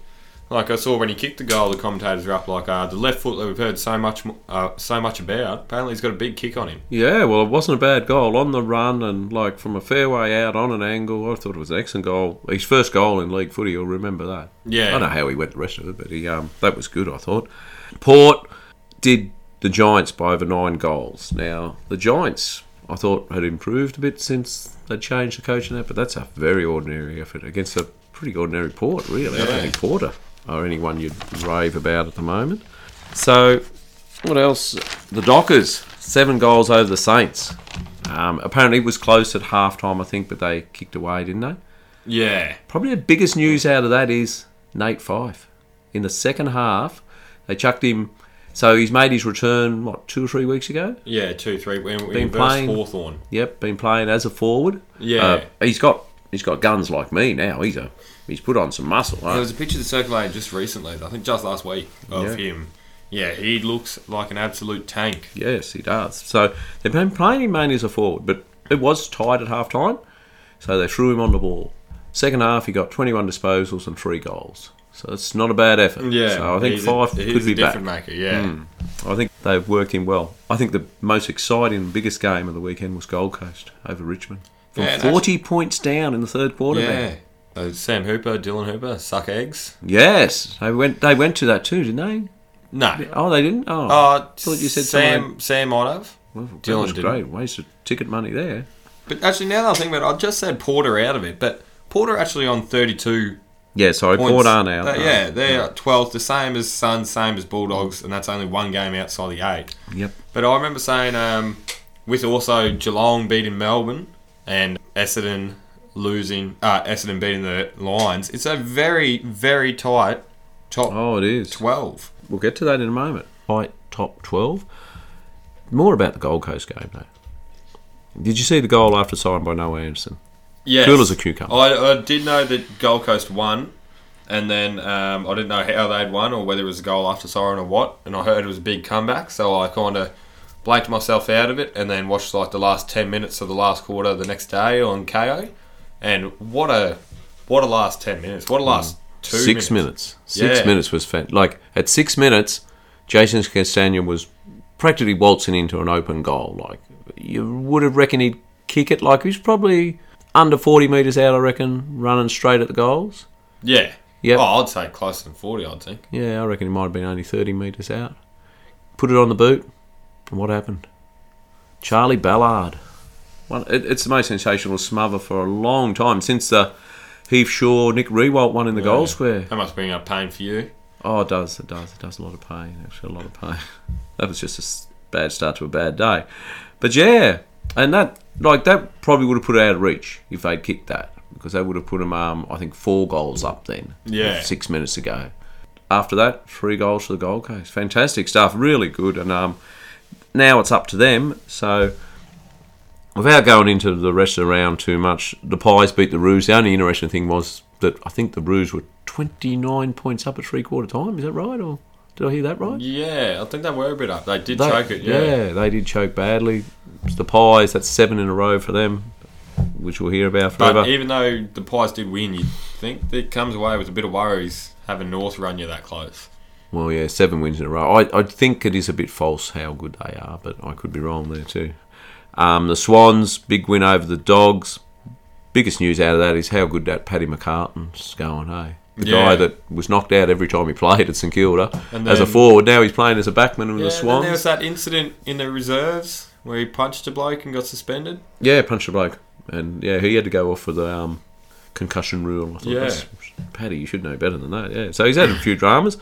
[0.50, 2.96] like I saw when he kicked the goal, the commentators were up like, uh, the
[2.96, 5.61] left foot that we've heard so much, uh, so much about.
[5.61, 6.81] Apparently, he's got a big kick on him.
[6.88, 10.35] Yeah, well, it wasn't a bad goal on the run and like from a fairway
[10.35, 11.31] out on an angle.
[11.31, 12.40] I thought it was an excellent goal.
[12.48, 14.48] His first goal in league footy, you'll remember that.
[14.64, 14.88] Yeah.
[14.88, 16.88] I don't know how he went the rest of it, but he um that was
[16.88, 17.09] good.
[17.09, 17.48] I thought.
[18.00, 18.48] Port
[19.00, 21.33] did the Giants by over nine goals.
[21.33, 25.79] Now the Giants, I thought had improved a bit since they changed the coach and
[25.79, 29.40] that, but that's a very ordinary effort against a pretty ordinary Port, really.
[29.40, 30.12] I don't think Porter
[30.49, 32.62] or anyone you'd rave about at the moment.
[33.14, 33.61] So
[34.23, 34.73] what else?
[35.11, 37.55] The Dockers, seven goals over the Saints.
[38.09, 41.42] Um, apparently it was close at half time, I think, but they kicked away, didn't
[41.42, 41.57] they?
[42.07, 42.57] Yeah.
[42.66, 45.47] Probably the biggest news out of that is Nate Fyfe.
[45.92, 47.03] In the second half,
[47.47, 48.11] they chucked him.
[48.59, 50.97] So he's made his return, what, two or three weeks ago?
[51.05, 51.79] Yeah, two, three.
[51.79, 53.21] We, we Been playing- Hawthorn.
[53.31, 54.83] Yep, been playing as a forward.
[54.99, 55.25] Yeah.
[55.25, 57.61] Uh, he's got he's got guns like me now.
[57.61, 57.88] He's a
[58.27, 59.18] he's put on some muscle.
[59.18, 62.47] There was a picture that circulated just recently, I think just last week, of Yeah.
[62.47, 62.66] him.
[63.11, 65.29] Yeah, he looks like an absolute tank.
[65.35, 66.16] Yes, he does.
[66.16, 69.68] So they've been playing him mainly as a forward, but it was tied at half
[69.68, 69.99] time.
[70.59, 71.73] So they threw him on the ball.
[72.11, 74.73] Second half, he got 21 disposals and three goals.
[74.99, 76.11] So it's not a bad effort.
[76.13, 76.31] Yeah.
[76.37, 77.57] So I think Fyfe a, could be a back.
[77.75, 78.57] different maker, yeah.
[79.07, 80.35] I think they've worked him well.
[80.51, 84.41] I think the most exciting, biggest game of the weekend was Gold Coast over Richmond.
[84.73, 86.81] From Yeah, and 40 points down in the third quarter.
[86.81, 87.15] Yeah.
[87.55, 89.77] Uh, Sam Hooper, Dylan Hooper, suck eggs.
[89.83, 91.01] Yes, they went.
[91.01, 92.29] They went to that too, didn't they?
[92.73, 92.97] No.
[93.13, 93.65] Oh, they didn't.
[93.69, 95.39] Oh, Uh, thought you said Sam.
[95.39, 96.17] Sam might have.
[96.35, 97.11] well, Dylan was didn't.
[97.11, 97.29] great.
[97.29, 98.67] Waste of ticket money there.
[99.07, 101.39] But actually, now that I think about it, I just said Porter out of it.
[101.39, 103.39] But Porter actually on 32
[103.79, 104.33] Yeah, sorry, points.
[104.33, 104.83] Port are now.
[104.83, 108.45] But yeah, they're at 12th, the same as Suns, same as Bulldogs, and that's only
[108.45, 109.77] one game outside the eight.
[109.95, 110.11] Yep.
[110.33, 111.59] But I remember saying, um,
[112.05, 114.09] with also Geelong beating Melbourne
[114.49, 115.55] and Essendon
[115.95, 120.25] losing, uh, Essendon beating the Lions, it's a very, very tight
[120.71, 121.49] top Oh, it is.
[121.51, 122.11] 12.
[122.29, 123.27] We'll get to that in a moment.
[123.47, 124.64] Fight top 12.
[125.71, 127.07] More about the Gold Coast game, though.
[128.21, 130.19] Did you see the goal after signed by Noah Anderson?
[130.64, 130.87] Yes.
[130.87, 131.55] Cool as a cucumber.
[131.55, 133.73] I, I did know that Gold Coast won,
[134.29, 137.11] and then um, I didn't know how they'd won or whether it was a goal
[137.11, 137.99] after siren or what.
[138.05, 140.11] And I heard it was a big comeback, so I kind of
[140.64, 143.55] blanked myself out of it, and then watched like the last ten minutes of the
[143.55, 145.51] last quarter the next day on Kayo.
[146.01, 146.99] And what a
[147.47, 148.49] what a last ten minutes!
[148.51, 149.44] What a last two Mm.
[149.44, 149.71] Six minutes.
[149.71, 150.16] minutes.
[150.27, 150.64] Six Yeah.
[150.66, 152.61] minutes was fan- like at six minutes,
[153.07, 154.27] Jason Castagna was
[154.77, 156.57] practically waltzing into an open goal.
[156.68, 156.81] Like
[157.16, 158.37] you would have reckoned he'd
[158.68, 159.01] kick it.
[159.03, 159.99] Like he's probably
[160.35, 161.35] under forty meters out.
[161.35, 163.27] I reckon running straight at the goals.
[163.62, 163.93] Yeah.
[164.23, 164.38] Yep.
[164.41, 165.64] Oh, I'd say closer than forty.
[165.64, 166.01] I'd think.
[166.11, 168.17] Yeah, I reckon he might have been only 30 metres out.
[168.97, 169.69] Put it on the boot,
[170.31, 170.87] and what happened?
[171.81, 172.75] Charlie Ballard.
[173.47, 176.73] One, it, it's the most sensational smother for a long time since the
[177.31, 179.41] Heath Shaw, Nick Riewoldt one in the goal square.
[179.41, 180.71] That must bring up pain for you.
[181.05, 183.35] Oh, it does, it does, it does a lot of pain, actually, a lot of
[183.35, 183.57] pain.
[184.17, 186.25] That was just a bad start to a bad day.
[186.81, 187.38] But yeah,
[187.76, 190.88] and that, like, that probably would have put it out of reach if they'd kicked
[190.88, 193.94] that, because they would have put him, um, I think, four goals up then.
[194.04, 194.40] Yeah.
[194.42, 195.31] Six minutes ago.
[195.90, 197.72] After that, three goals for the Gold Coast.
[197.72, 199.16] Fantastic stuff, really good.
[199.16, 199.57] And um,
[200.35, 201.40] now it's up to them.
[201.46, 201.92] So,
[203.16, 206.46] without going into the rest of the round too much, the Pies beat the Roos.
[206.46, 210.44] The only interesting thing was that I think the Roos were 29 points up at
[210.44, 211.18] three quarter time.
[211.18, 211.61] Is that right?
[211.61, 211.78] Or
[212.18, 212.81] did I hear that right?
[212.81, 214.24] Yeah, I think they were a bit up.
[214.24, 215.02] They did They- choke it.
[215.02, 215.52] Yeah.
[215.52, 216.64] they did choke badly.
[217.16, 219.04] The Pies, that's seven in a row for them,
[219.78, 220.83] which we'll hear about forever.
[220.83, 224.04] But even though the Pies did win, you think it comes away with a bit
[224.04, 226.28] of worries having North run you that close.
[226.72, 227.94] Well, yeah, seven wins in a row.
[227.94, 230.92] I, I think it is a bit false how good they are, but I could
[230.92, 231.72] be wrong there too.
[232.35, 234.81] Um, the Swans, big win over the Dogs.
[235.52, 238.76] Biggest news out of that is how good that Paddy McCartin's going, hey?
[238.99, 239.25] The Yeah.
[239.27, 242.27] guy that was knocked out every time he played at St Kilda And as a
[242.27, 242.65] forward.
[242.67, 245.15] Now he's playing as a backman with Yeah, the and then there was that incident
[245.25, 248.21] in the reserves where he punched a bloke and got suspended.
[248.41, 249.19] Yeah, punched a bloke.
[249.49, 251.21] And yeah, he had to go off for the um,
[251.75, 252.57] concussion rule.
[252.57, 252.81] I thought, Yeah.
[252.81, 253.07] that's,
[253.53, 254.73] Paddy, you should know better than that.
[254.75, 254.91] Yeah.
[254.91, 255.97] So he's had a few dramas.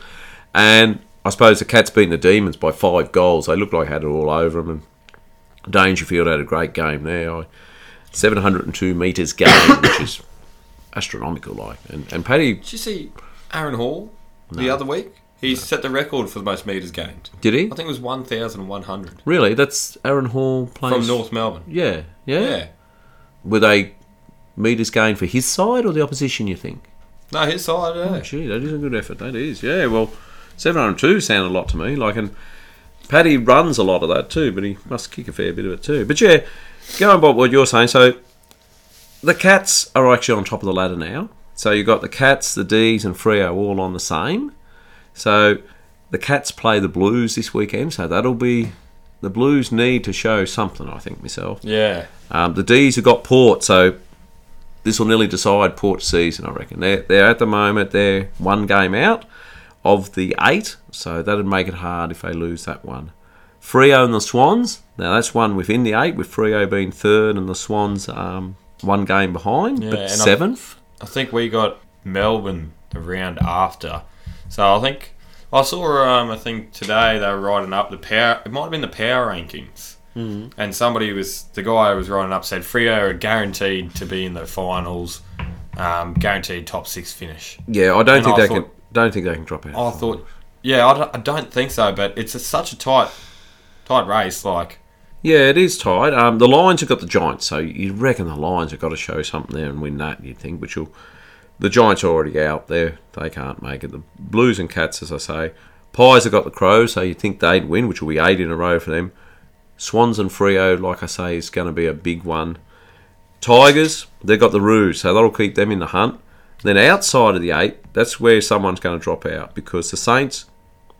[0.55, 3.45] And I suppose the Cats beating the Demons by five goals.
[3.45, 4.69] They looked like they had it all over them.
[5.63, 7.31] And Dangerfield had a great game there.
[7.35, 7.45] I,
[8.11, 9.49] 702 metres game,
[9.81, 10.21] which is
[10.97, 11.53] astronomical.
[11.53, 13.11] Like, and, and Paddy, Did you see
[13.53, 14.11] Aaron Hall
[14.51, 15.13] the other week?
[15.39, 17.29] He set the record for the most metres gained.
[17.41, 17.65] did he?
[17.65, 19.53] I think it was 1,100 Really?
[19.53, 21.63] That's Aaron Hall playing from North Melbourne.
[21.67, 22.39] Yeah, yeah.
[22.39, 22.67] Yeah.
[23.43, 23.93] Were they
[24.55, 26.47] metres gained for his side or the opposition?
[26.47, 26.83] You think?
[27.31, 28.15] No, his side, yeah.
[28.15, 29.19] Oh, gee, that is a good effort.
[29.19, 29.85] That is, yeah.
[29.85, 30.09] Well,
[30.55, 31.95] 702 sounded a lot to me.
[31.95, 32.35] Like, and
[33.07, 35.71] Paddy runs a lot of that too, but he must kick a fair bit of
[35.73, 36.03] it too.
[36.05, 36.45] But yeah,
[36.97, 38.13] going by what you're saying, so
[39.27, 41.29] the Cats are actually on top of the ladder now.
[41.53, 44.53] So you've got the Cats, the D's, and Freo all on the same.
[45.13, 45.57] So
[46.11, 48.71] the Cats play the Blues this weekend, so that'll be.
[49.19, 51.59] The Blues need to show something, I think, myself.
[51.63, 52.05] Yeah.
[52.31, 53.97] Um, the D's have got Port, so
[54.83, 56.79] this will nearly decide Port season, I reckon.
[56.79, 59.25] They're, they're at the moment, they're one game out
[59.83, 63.11] of the eight, so that'd make it hard if they lose that one.
[63.59, 67.49] Freo and the Swans, now that's one within the eight, with Freo being third and
[67.49, 70.75] the Swans um, one game behind, Yeah, but and I- seventh.
[71.01, 74.01] I think we got Melbourne the round after.
[74.49, 75.13] So I think
[75.53, 76.03] I saw.
[76.03, 78.41] Um, I think today they were writing up the power.
[78.45, 79.95] It might have been the power rankings.
[80.15, 80.51] Mm.
[80.57, 84.25] And somebody was the guy who was writing up said Freo are guaranteed to be
[84.25, 85.21] in the finals.
[85.77, 87.59] um, guaranteed top six finish.
[87.67, 88.71] Yeah, I don't And think I they thought- can.
[88.93, 89.75] Don't think they can drop out.
[89.75, 90.25] I thought,
[90.63, 93.09] yeah, I don't, I don't think so, but it's a, such a tight,
[93.85, 94.43] tight race.
[94.43, 94.79] Like,
[95.27, 96.13] Yeah, it is tight.
[96.13, 98.95] Um, the Lions have got the Giants, so you reckon the Lions have got to
[98.95, 100.23] show something there and win that.
[100.23, 100.89] You'd think, but you'll,
[101.59, 103.91] the Giants are already out there; they can't make it.
[103.91, 105.51] The Blues and Cats, as I say,
[105.91, 108.49] Pies have got the Crows, so you'd think they'd win, which will be eight in
[108.49, 109.11] a row for them.
[109.75, 112.57] Swans and Freo, like I say, is going to be a big one.
[113.41, 116.21] Tigers, they've got the Roos, so that'll keep them in the hunt.
[116.63, 120.45] Then outside of the eight, that's where someone's going to drop out because the Saints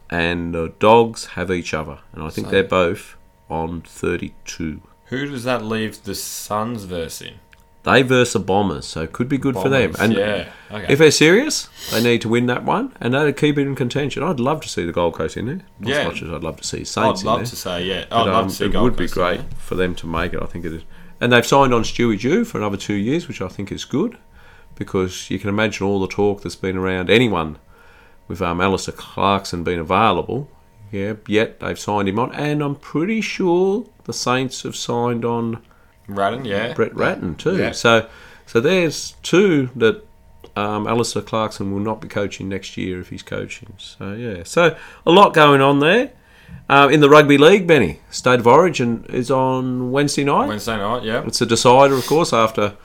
[0.10, 3.16] and the Dogs have each other, and I think So- they're both
[3.50, 4.82] on 32.
[5.06, 7.36] who does that leave the Suns verse in?
[7.84, 9.92] They verse the Bombers, so it could be good for them.
[9.94, 10.92] Bombers, And yeah, okay.
[10.92, 14.24] if they're serious, they need to win that one, and that'd keep it in contention.
[14.24, 16.00] I'd love to see the Gold Coast in there, not Yeah.
[16.00, 17.46] as much as I'd love to see Saints I'd in love there.
[17.46, 19.24] to say, yeah, I'd But, love um, to see it Gold would be Coast in
[19.24, 19.48] great there.
[19.60, 20.44] for them to make it.
[20.44, 20.82] I think it is,
[21.22, 24.18] and they've signed on Stewie Dew for another two years, which I think is good
[24.76, 27.58] because you can imagine all the talk that's been around anyone
[28.28, 30.50] with um, Alastair Clarkson being available.
[30.91, 35.62] Yeah, yet they've signed him on, and I'm pretty sure the Saints have signed on
[36.08, 36.73] Ratten, yeah.
[36.73, 37.58] Brett Ratten too.
[37.58, 37.71] Yeah.
[37.71, 38.10] So,
[38.45, 40.06] so there's two that
[40.56, 43.73] um, Alastair Clarkson will not be coaching next year if he's coaching.
[43.78, 46.12] So yeah, so a lot going on there.
[46.69, 50.47] Uh, in the rugby league, Benny, State of Origin is on Wednesday night.
[50.47, 51.23] Wednesday night, yeah.
[51.26, 52.76] It's a decider, of course, after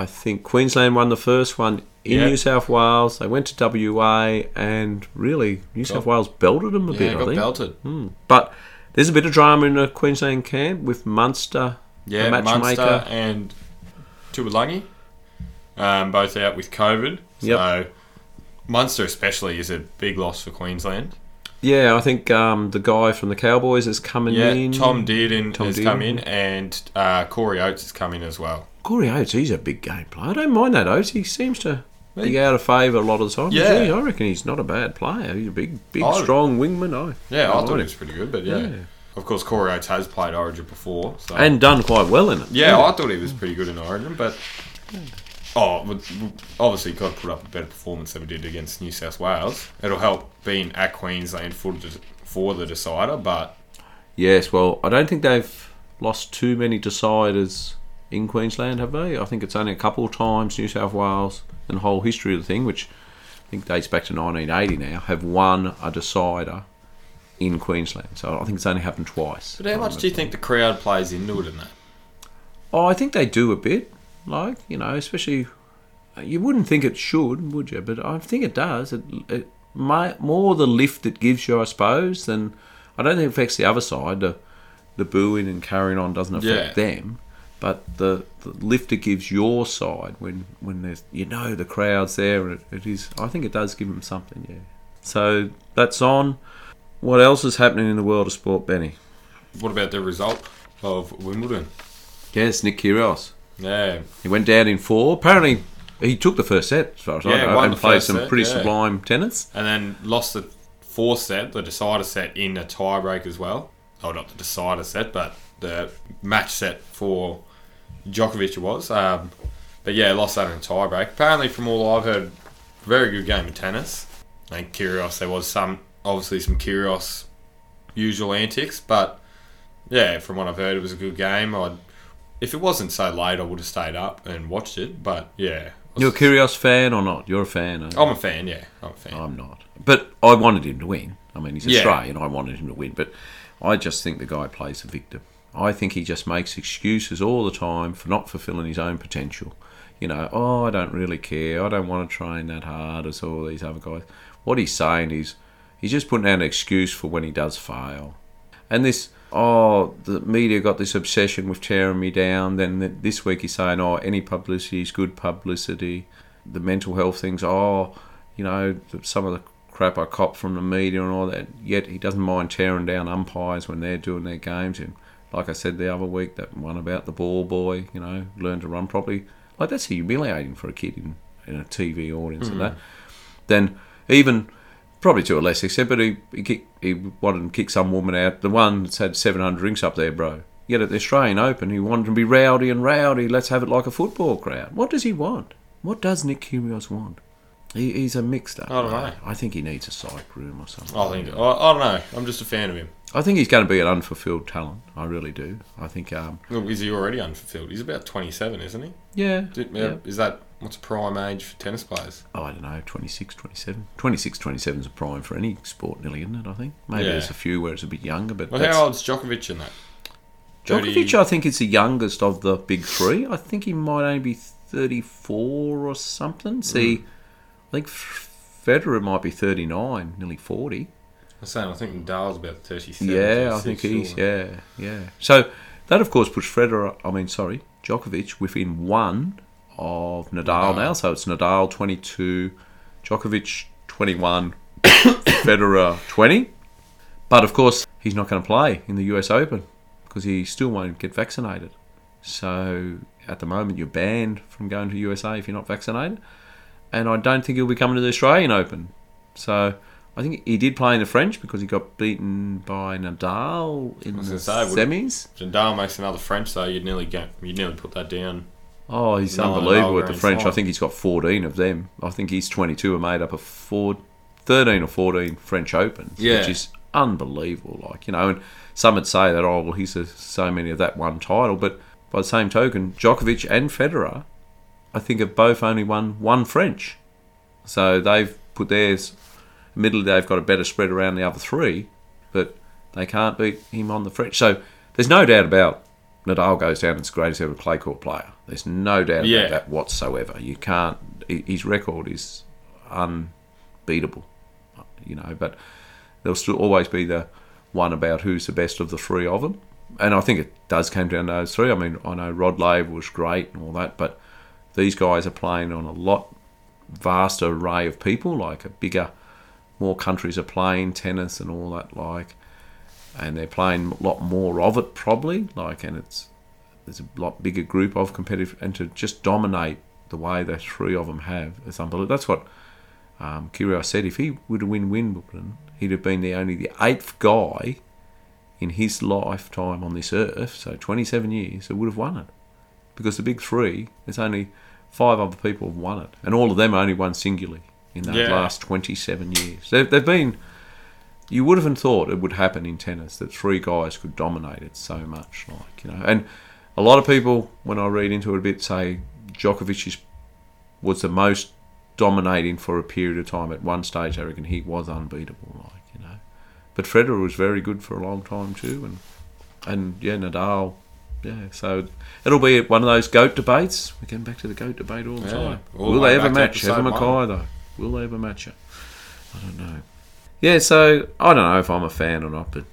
[0.00, 2.26] I think Queensland won the first one in Yeah.
[2.28, 3.18] New South Wales.
[3.18, 7.18] They went to WA, and really, New South Wales belted them a Yeah, bit, I
[7.18, 7.36] got think.
[7.36, 7.70] belted.
[7.82, 8.06] Hmm.
[8.28, 8.52] But
[8.94, 12.58] there's a bit of drama in the Queensland camp with Munster, Yeah, the matchmaker.
[12.82, 13.54] Munster and
[14.32, 14.82] Taulagi,
[15.76, 17.18] um, both out with COVID.
[17.40, 17.58] Yep.
[17.58, 17.86] So
[18.68, 21.16] Munster especially is a big loss for Queensland.
[21.62, 24.40] Yeah, I think um, the guy from the Cowboys is coming in.
[24.40, 24.72] Yeah, in.
[24.72, 25.84] Tom Dearden Tom has Dearden.
[25.84, 28.66] come in, and uh, Corey Oates has come in as well.
[28.82, 30.30] Corey Oates, he's a big game player.
[30.30, 31.10] I don't mind that Oates.
[31.10, 33.52] He seems to be out of favour a lot of the time.
[33.52, 33.84] Yeah.
[33.84, 35.34] Gee, I reckon he's not a bad player.
[35.34, 36.94] He's a big, big, I- strong wingman.
[36.94, 38.58] I Yeah, I like thought he was pretty good, but yeah.
[38.58, 38.76] Yeah.
[39.16, 41.16] Of course, Corey Oates has played Origin before.
[41.18, 41.34] So.
[41.36, 42.50] and done quite well in it.
[42.50, 44.36] Yeah, I thought he was pretty good in Origin, but
[45.56, 46.00] oh,
[46.58, 49.68] obviously got to put up a better performance than we did against New South Wales.
[49.82, 53.56] It'll help being at Queensland for the, for the decider, but
[54.16, 57.74] Yes, well, I don't think they've lost too many deciders
[58.10, 59.18] in Queensland, have they?
[59.18, 62.34] I think it's only a couple of times New South Wales and the whole history
[62.34, 62.88] of the thing, which
[63.46, 66.64] I think dates back to 1980 now, have won a decider
[67.38, 68.08] in Queensland.
[68.16, 69.56] So I think it's only happened twice.
[69.56, 71.68] but how much do you think the crowd plays into it in that?
[72.72, 73.92] Oh, I think they do a bit.
[74.26, 75.46] Like you know, especially
[76.22, 77.80] you wouldn't think it should, would you?
[77.80, 78.92] But I think it does.
[78.92, 82.52] It, it may, more the lift it gives you, I suppose, than
[82.98, 84.20] I don't think it affects the other side.
[84.20, 84.36] The
[84.98, 86.84] the booing and carrying on doesn't affect Yeah.
[86.84, 87.18] them,
[87.60, 92.16] but the, the lift it gives your side when when there's you know the crowd's
[92.16, 93.10] there and it, it is.
[93.18, 94.46] I think it does give them something.
[94.48, 94.56] Yeah.
[95.02, 96.38] So that's on.
[97.00, 98.94] What else is happening in the world of sport, Benny?
[99.58, 100.46] What about the result
[100.82, 101.68] of Wimbledon?
[102.32, 103.32] Yes, Nick Kyrgios.
[103.58, 105.14] Yeah, He went down in four.
[105.14, 105.62] Apparently,
[106.00, 108.48] he took the first set, as far as I know, and played some set, pretty
[108.48, 108.56] yeah.
[108.56, 109.50] sublime tennis.
[109.54, 110.42] and then lost the
[110.80, 113.70] fourth set, the decider set in a tiebreak as well.
[114.02, 115.90] Oh, not the decider set, but the
[116.22, 117.42] match set for
[118.08, 118.90] Djokovic it was.
[118.90, 119.30] Um,
[119.84, 121.08] but yeah, lost that in a tiebreak.
[121.10, 122.30] Apparently, from all I've heard,
[122.82, 124.06] very good game of tennis.
[124.52, 127.24] And Kyrgios, there was some obviously some Kyrgios
[127.94, 129.20] usual antics, but
[129.88, 131.54] yeah, from what I've heard, it was a good game.
[131.54, 131.76] I'd,
[132.40, 135.02] if it wasn't so late, I would have stayed up and watched it.
[135.02, 137.28] But yeah, You're a Kyrgios fan or not?
[137.28, 137.82] You're a fan.
[137.82, 138.00] aren't you?
[138.00, 138.46] I'm a fan.
[138.46, 139.14] Yeah, I'm a fan.
[139.14, 139.62] I'm not.
[139.84, 141.16] But I wanted him to win.
[141.34, 141.78] I mean, he's Yeah.
[141.78, 142.16] Australian.
[142.16, 142.92] I wanted him to win.
[142.92, 143.12] But
[143.62, 145.20] I just think the guy plays a victim.
[145.54, 149.54] I think he just makes excuses all the time for not fulfilling his own potential.
[150.00, 151.64] You know, oh, I don't really care.
[151.64, 154.02] I don't want to train that hard as all these other guys.
[154.44, 155.34] What he's saying is
[155.78, 158.14] he's just putting out an excuse for when he does fail.
[158.70, 162.56] And this, oh, the media got this obsession with tearing me down.
[162.56, 166.06] Then this week he's saying, oh, any publicity is good publicity.
[166.46, 167.94] The mental health things, oh,
[168.36, 171.48] you know, some of the crap I cop from the media and all that.
[171.62, 174.78] Yet he doesn't mind tearing down umpires when they're doing their games.
[174.78, 174.94] And
[175.32, 178.60] like I said the other week, that one about the ball boy, you know, learn
[178.60, 179.26] to run properly.
[179.58, 181.16] Like that's humiliating for a kid in,
[181.46, 182.74] in a TV audience and mm-hmm.
[182.74, 182.78] that.
[183.46, 184.48] Then even
[185.00, 188.14] probably to a less extent, but he he, kicked, he wanted to kick some woman
[188.14, 188.40] out.
[188.40, 190.42] The one that's had 700 drinks up there, bro.
[190.66, 193.26] Yet at the Australian Open, he wanted to be rowdy and rowdy.
[193.26, 194.72] Let's have it like a football crowd.
[194.72, 195.54] What does he want?
[195.82, 197.18] What does Nick Kyrgios want?
[197.74, 198.70] He, he's a mixed up.
[198.70, 199.12] I don't know.
[199.24, 200.96] I think he needs a psych room or something.
[200.96, 202.00] I think I, I don't know.
[202.16, 202.88] I'm just a fan of him.
[203.12, 204.82] I think he's going to be an unfulfilled talent.
[204.96, 205.58] I really do.
[205.76, 207.70] I think, um, Well, is he already unfulfilled?
[207.70, 208.92] He's about 27, isn't he?
[209.14, 209.96] yeah, Did- yeah.
[210.04, 212.22] Is that what's a prime age for tennis players?
[212.34, 213.88] Oh, I don't know, 26, 27.
[213.96, 216.46] 26, 27 is a prime for any sport, nearly, isn't it?
[216.46, 216.74] I think.
[216.86, 217.12] Maybe Yeah.
[217.12, 219.72] there's a few where it's a bit younger, but Well, how old's Djokovic in that?
[220.64, 223.26] Djokovic, I think, is the youngest of the big three.
[223.26, 226.62] I think he might only be 34 or something.
[226.62, 227.02] See, Mm.
[227.02, 230.88] I think Federer might be 39, nearly 40.
[231.40, 233.14] I'm saying I think Nadal's about 37.
[233.14, 234.22] Yeah, I think he's, surely.
[234.22, 235.00] yeah, yeah.
[235.18, 235.50] So
[235.86, 239.40] that, of course, puts Federer, I mean, sorry, Djokovic within one
[239.78, 240.76] of Nadal Nadal.
[240.76, 240.92] now.
[240.92, 242.50] So it's Nadal 22,
[243.04, 246.50] Djokovic 21, Federer 20.
[247.30, 249.62] But, of course, he's not going to play in the US Open
[250.04, 251.70] because he still won't get vaccinated.
[252.22, 256.18] So at the moment, you're banned from going to USA if you're not vaccinated.
[256.92, 258.88] And I don't think he'll be coming to the Australian Open.
[259.34, 259.74] So
[260.16, 264.16] I think he did play in the French because he got beaten by Nadal in
[264.16, 265.28] the say, semis.
[265.38, 268.46] Nadal makes another French, though, you'd nearly get, you'd nearly put that down.
[268.88, 270.44] Oh, he's No, unbelievable with the French.
[270.44, 271.90] I think he's got 14 of them.
[272.02, 273.96] I think he's 22 are made up of four,
[274.46, 276.40] 13 or 14 French Opens, Yeah.
[276.40, 277.78] which is unbelievable.
[277.88, 278.42] Like, you know, and
[278.74, 281.54] some would say that, oh, well, he's a, so many of that one title.
[281.54, 284.24] But by the same token, Djokovic and Federer,
[284.92, 286.96] I think, have both only won one French.
[287.64, 289.12] So they've put theirs,
[289.72, 291.88] admittedly, they've got a better spread around the other three,
[292.32, 292.56] but
[292.92, 294.36] they can't beat him on the French.
[294.36, 294.60] So
[294.94, 295.84] there's no doubt about
[296.26, 298.32] Nadal goes down as the greatest ever clay court player.
[298.46, 299.40] There's no doubt Yeah.
[299.40, 300.34] about that whatsoever.
[300.38, 300.98] You can't.
[301.28, 302.42] His record is
[302.90, 304.24] unbeatable,
[305.06, 305.36] you know.
[305.38, 305.56] But
[306.22, 307.26] there'll still always be the
[307.72, 309.60] one about who's the best of the three of them.
[309.98, 311.70] And I think it does come down to those three.
[311.70, 314.20] I mean, I know Rod Laver was great and all that, but
[314.74, 316.34] these guys are playing on a lot
[316.88, 319.10] vaster array of people, like a bigger,
[319.80, 322.36] more countries are playing tennis and all that, like,
[323.18, 326.28] and they're playing a lot more of it probably, like, and it's
[326.84, 329.78] there's a lot bigger group of competitive, and to just dominate
[330.10, 332.14] the way the three of them have, is unbelievable.
[332.14, 332.46] That's what
[333.18, 333.50] um,
[333.82, 334.04] said.
[334.04, 337.76] If he would have win Wimbledon, he'd have been the only the eighth guy
[338.58, 342.26] in his lifetime on this earth, so 27 years, that would have won it.
[342.94, 344.50] Because the big three, there's only
[344.90, 347.62] five other people have won it, and all of them only won singularly
[347.94, 348.30] in those Yeah.
[348.34, 349.70] last 27 years.
[349.70, 350.36] They've, they've been.
[351.28, 354.76] You would have thought it would happen in tennis that three guys could dominate it
[354.76, 356.02] so much, like you know.
[356.04, 356.24] And
[356.76, 359.00] a lot of people, when I read into it a bit, say
[359.32, 359.96] Djokovic is,
[360.82, 361.52] was the most
[361.96, 363.52] dominating for a period of time.
[363.52, 366.16] At one stage, I reckon he was unbeatable, like you know.
[366.74, 368.98] But Federer was very good for a long time too, and
[369.72, 370.74] and yeah, Nadal,
[371.22, 371.48] yeah.
[371.52, 371.86] So
[372.24, 373.92] it'll be one of those goat debates.
[374.00, 375.60] We're getting back to the goat debate all the Yeah, time.
[375.78, 377.42] all Will they ever match Heather McKay though?
[377.78, 378.54] Will they ever match her?
[379.34, 379.80] I don't know.
[380.40, 382.64] Yeah, so I don't know if I'm a fan or not, but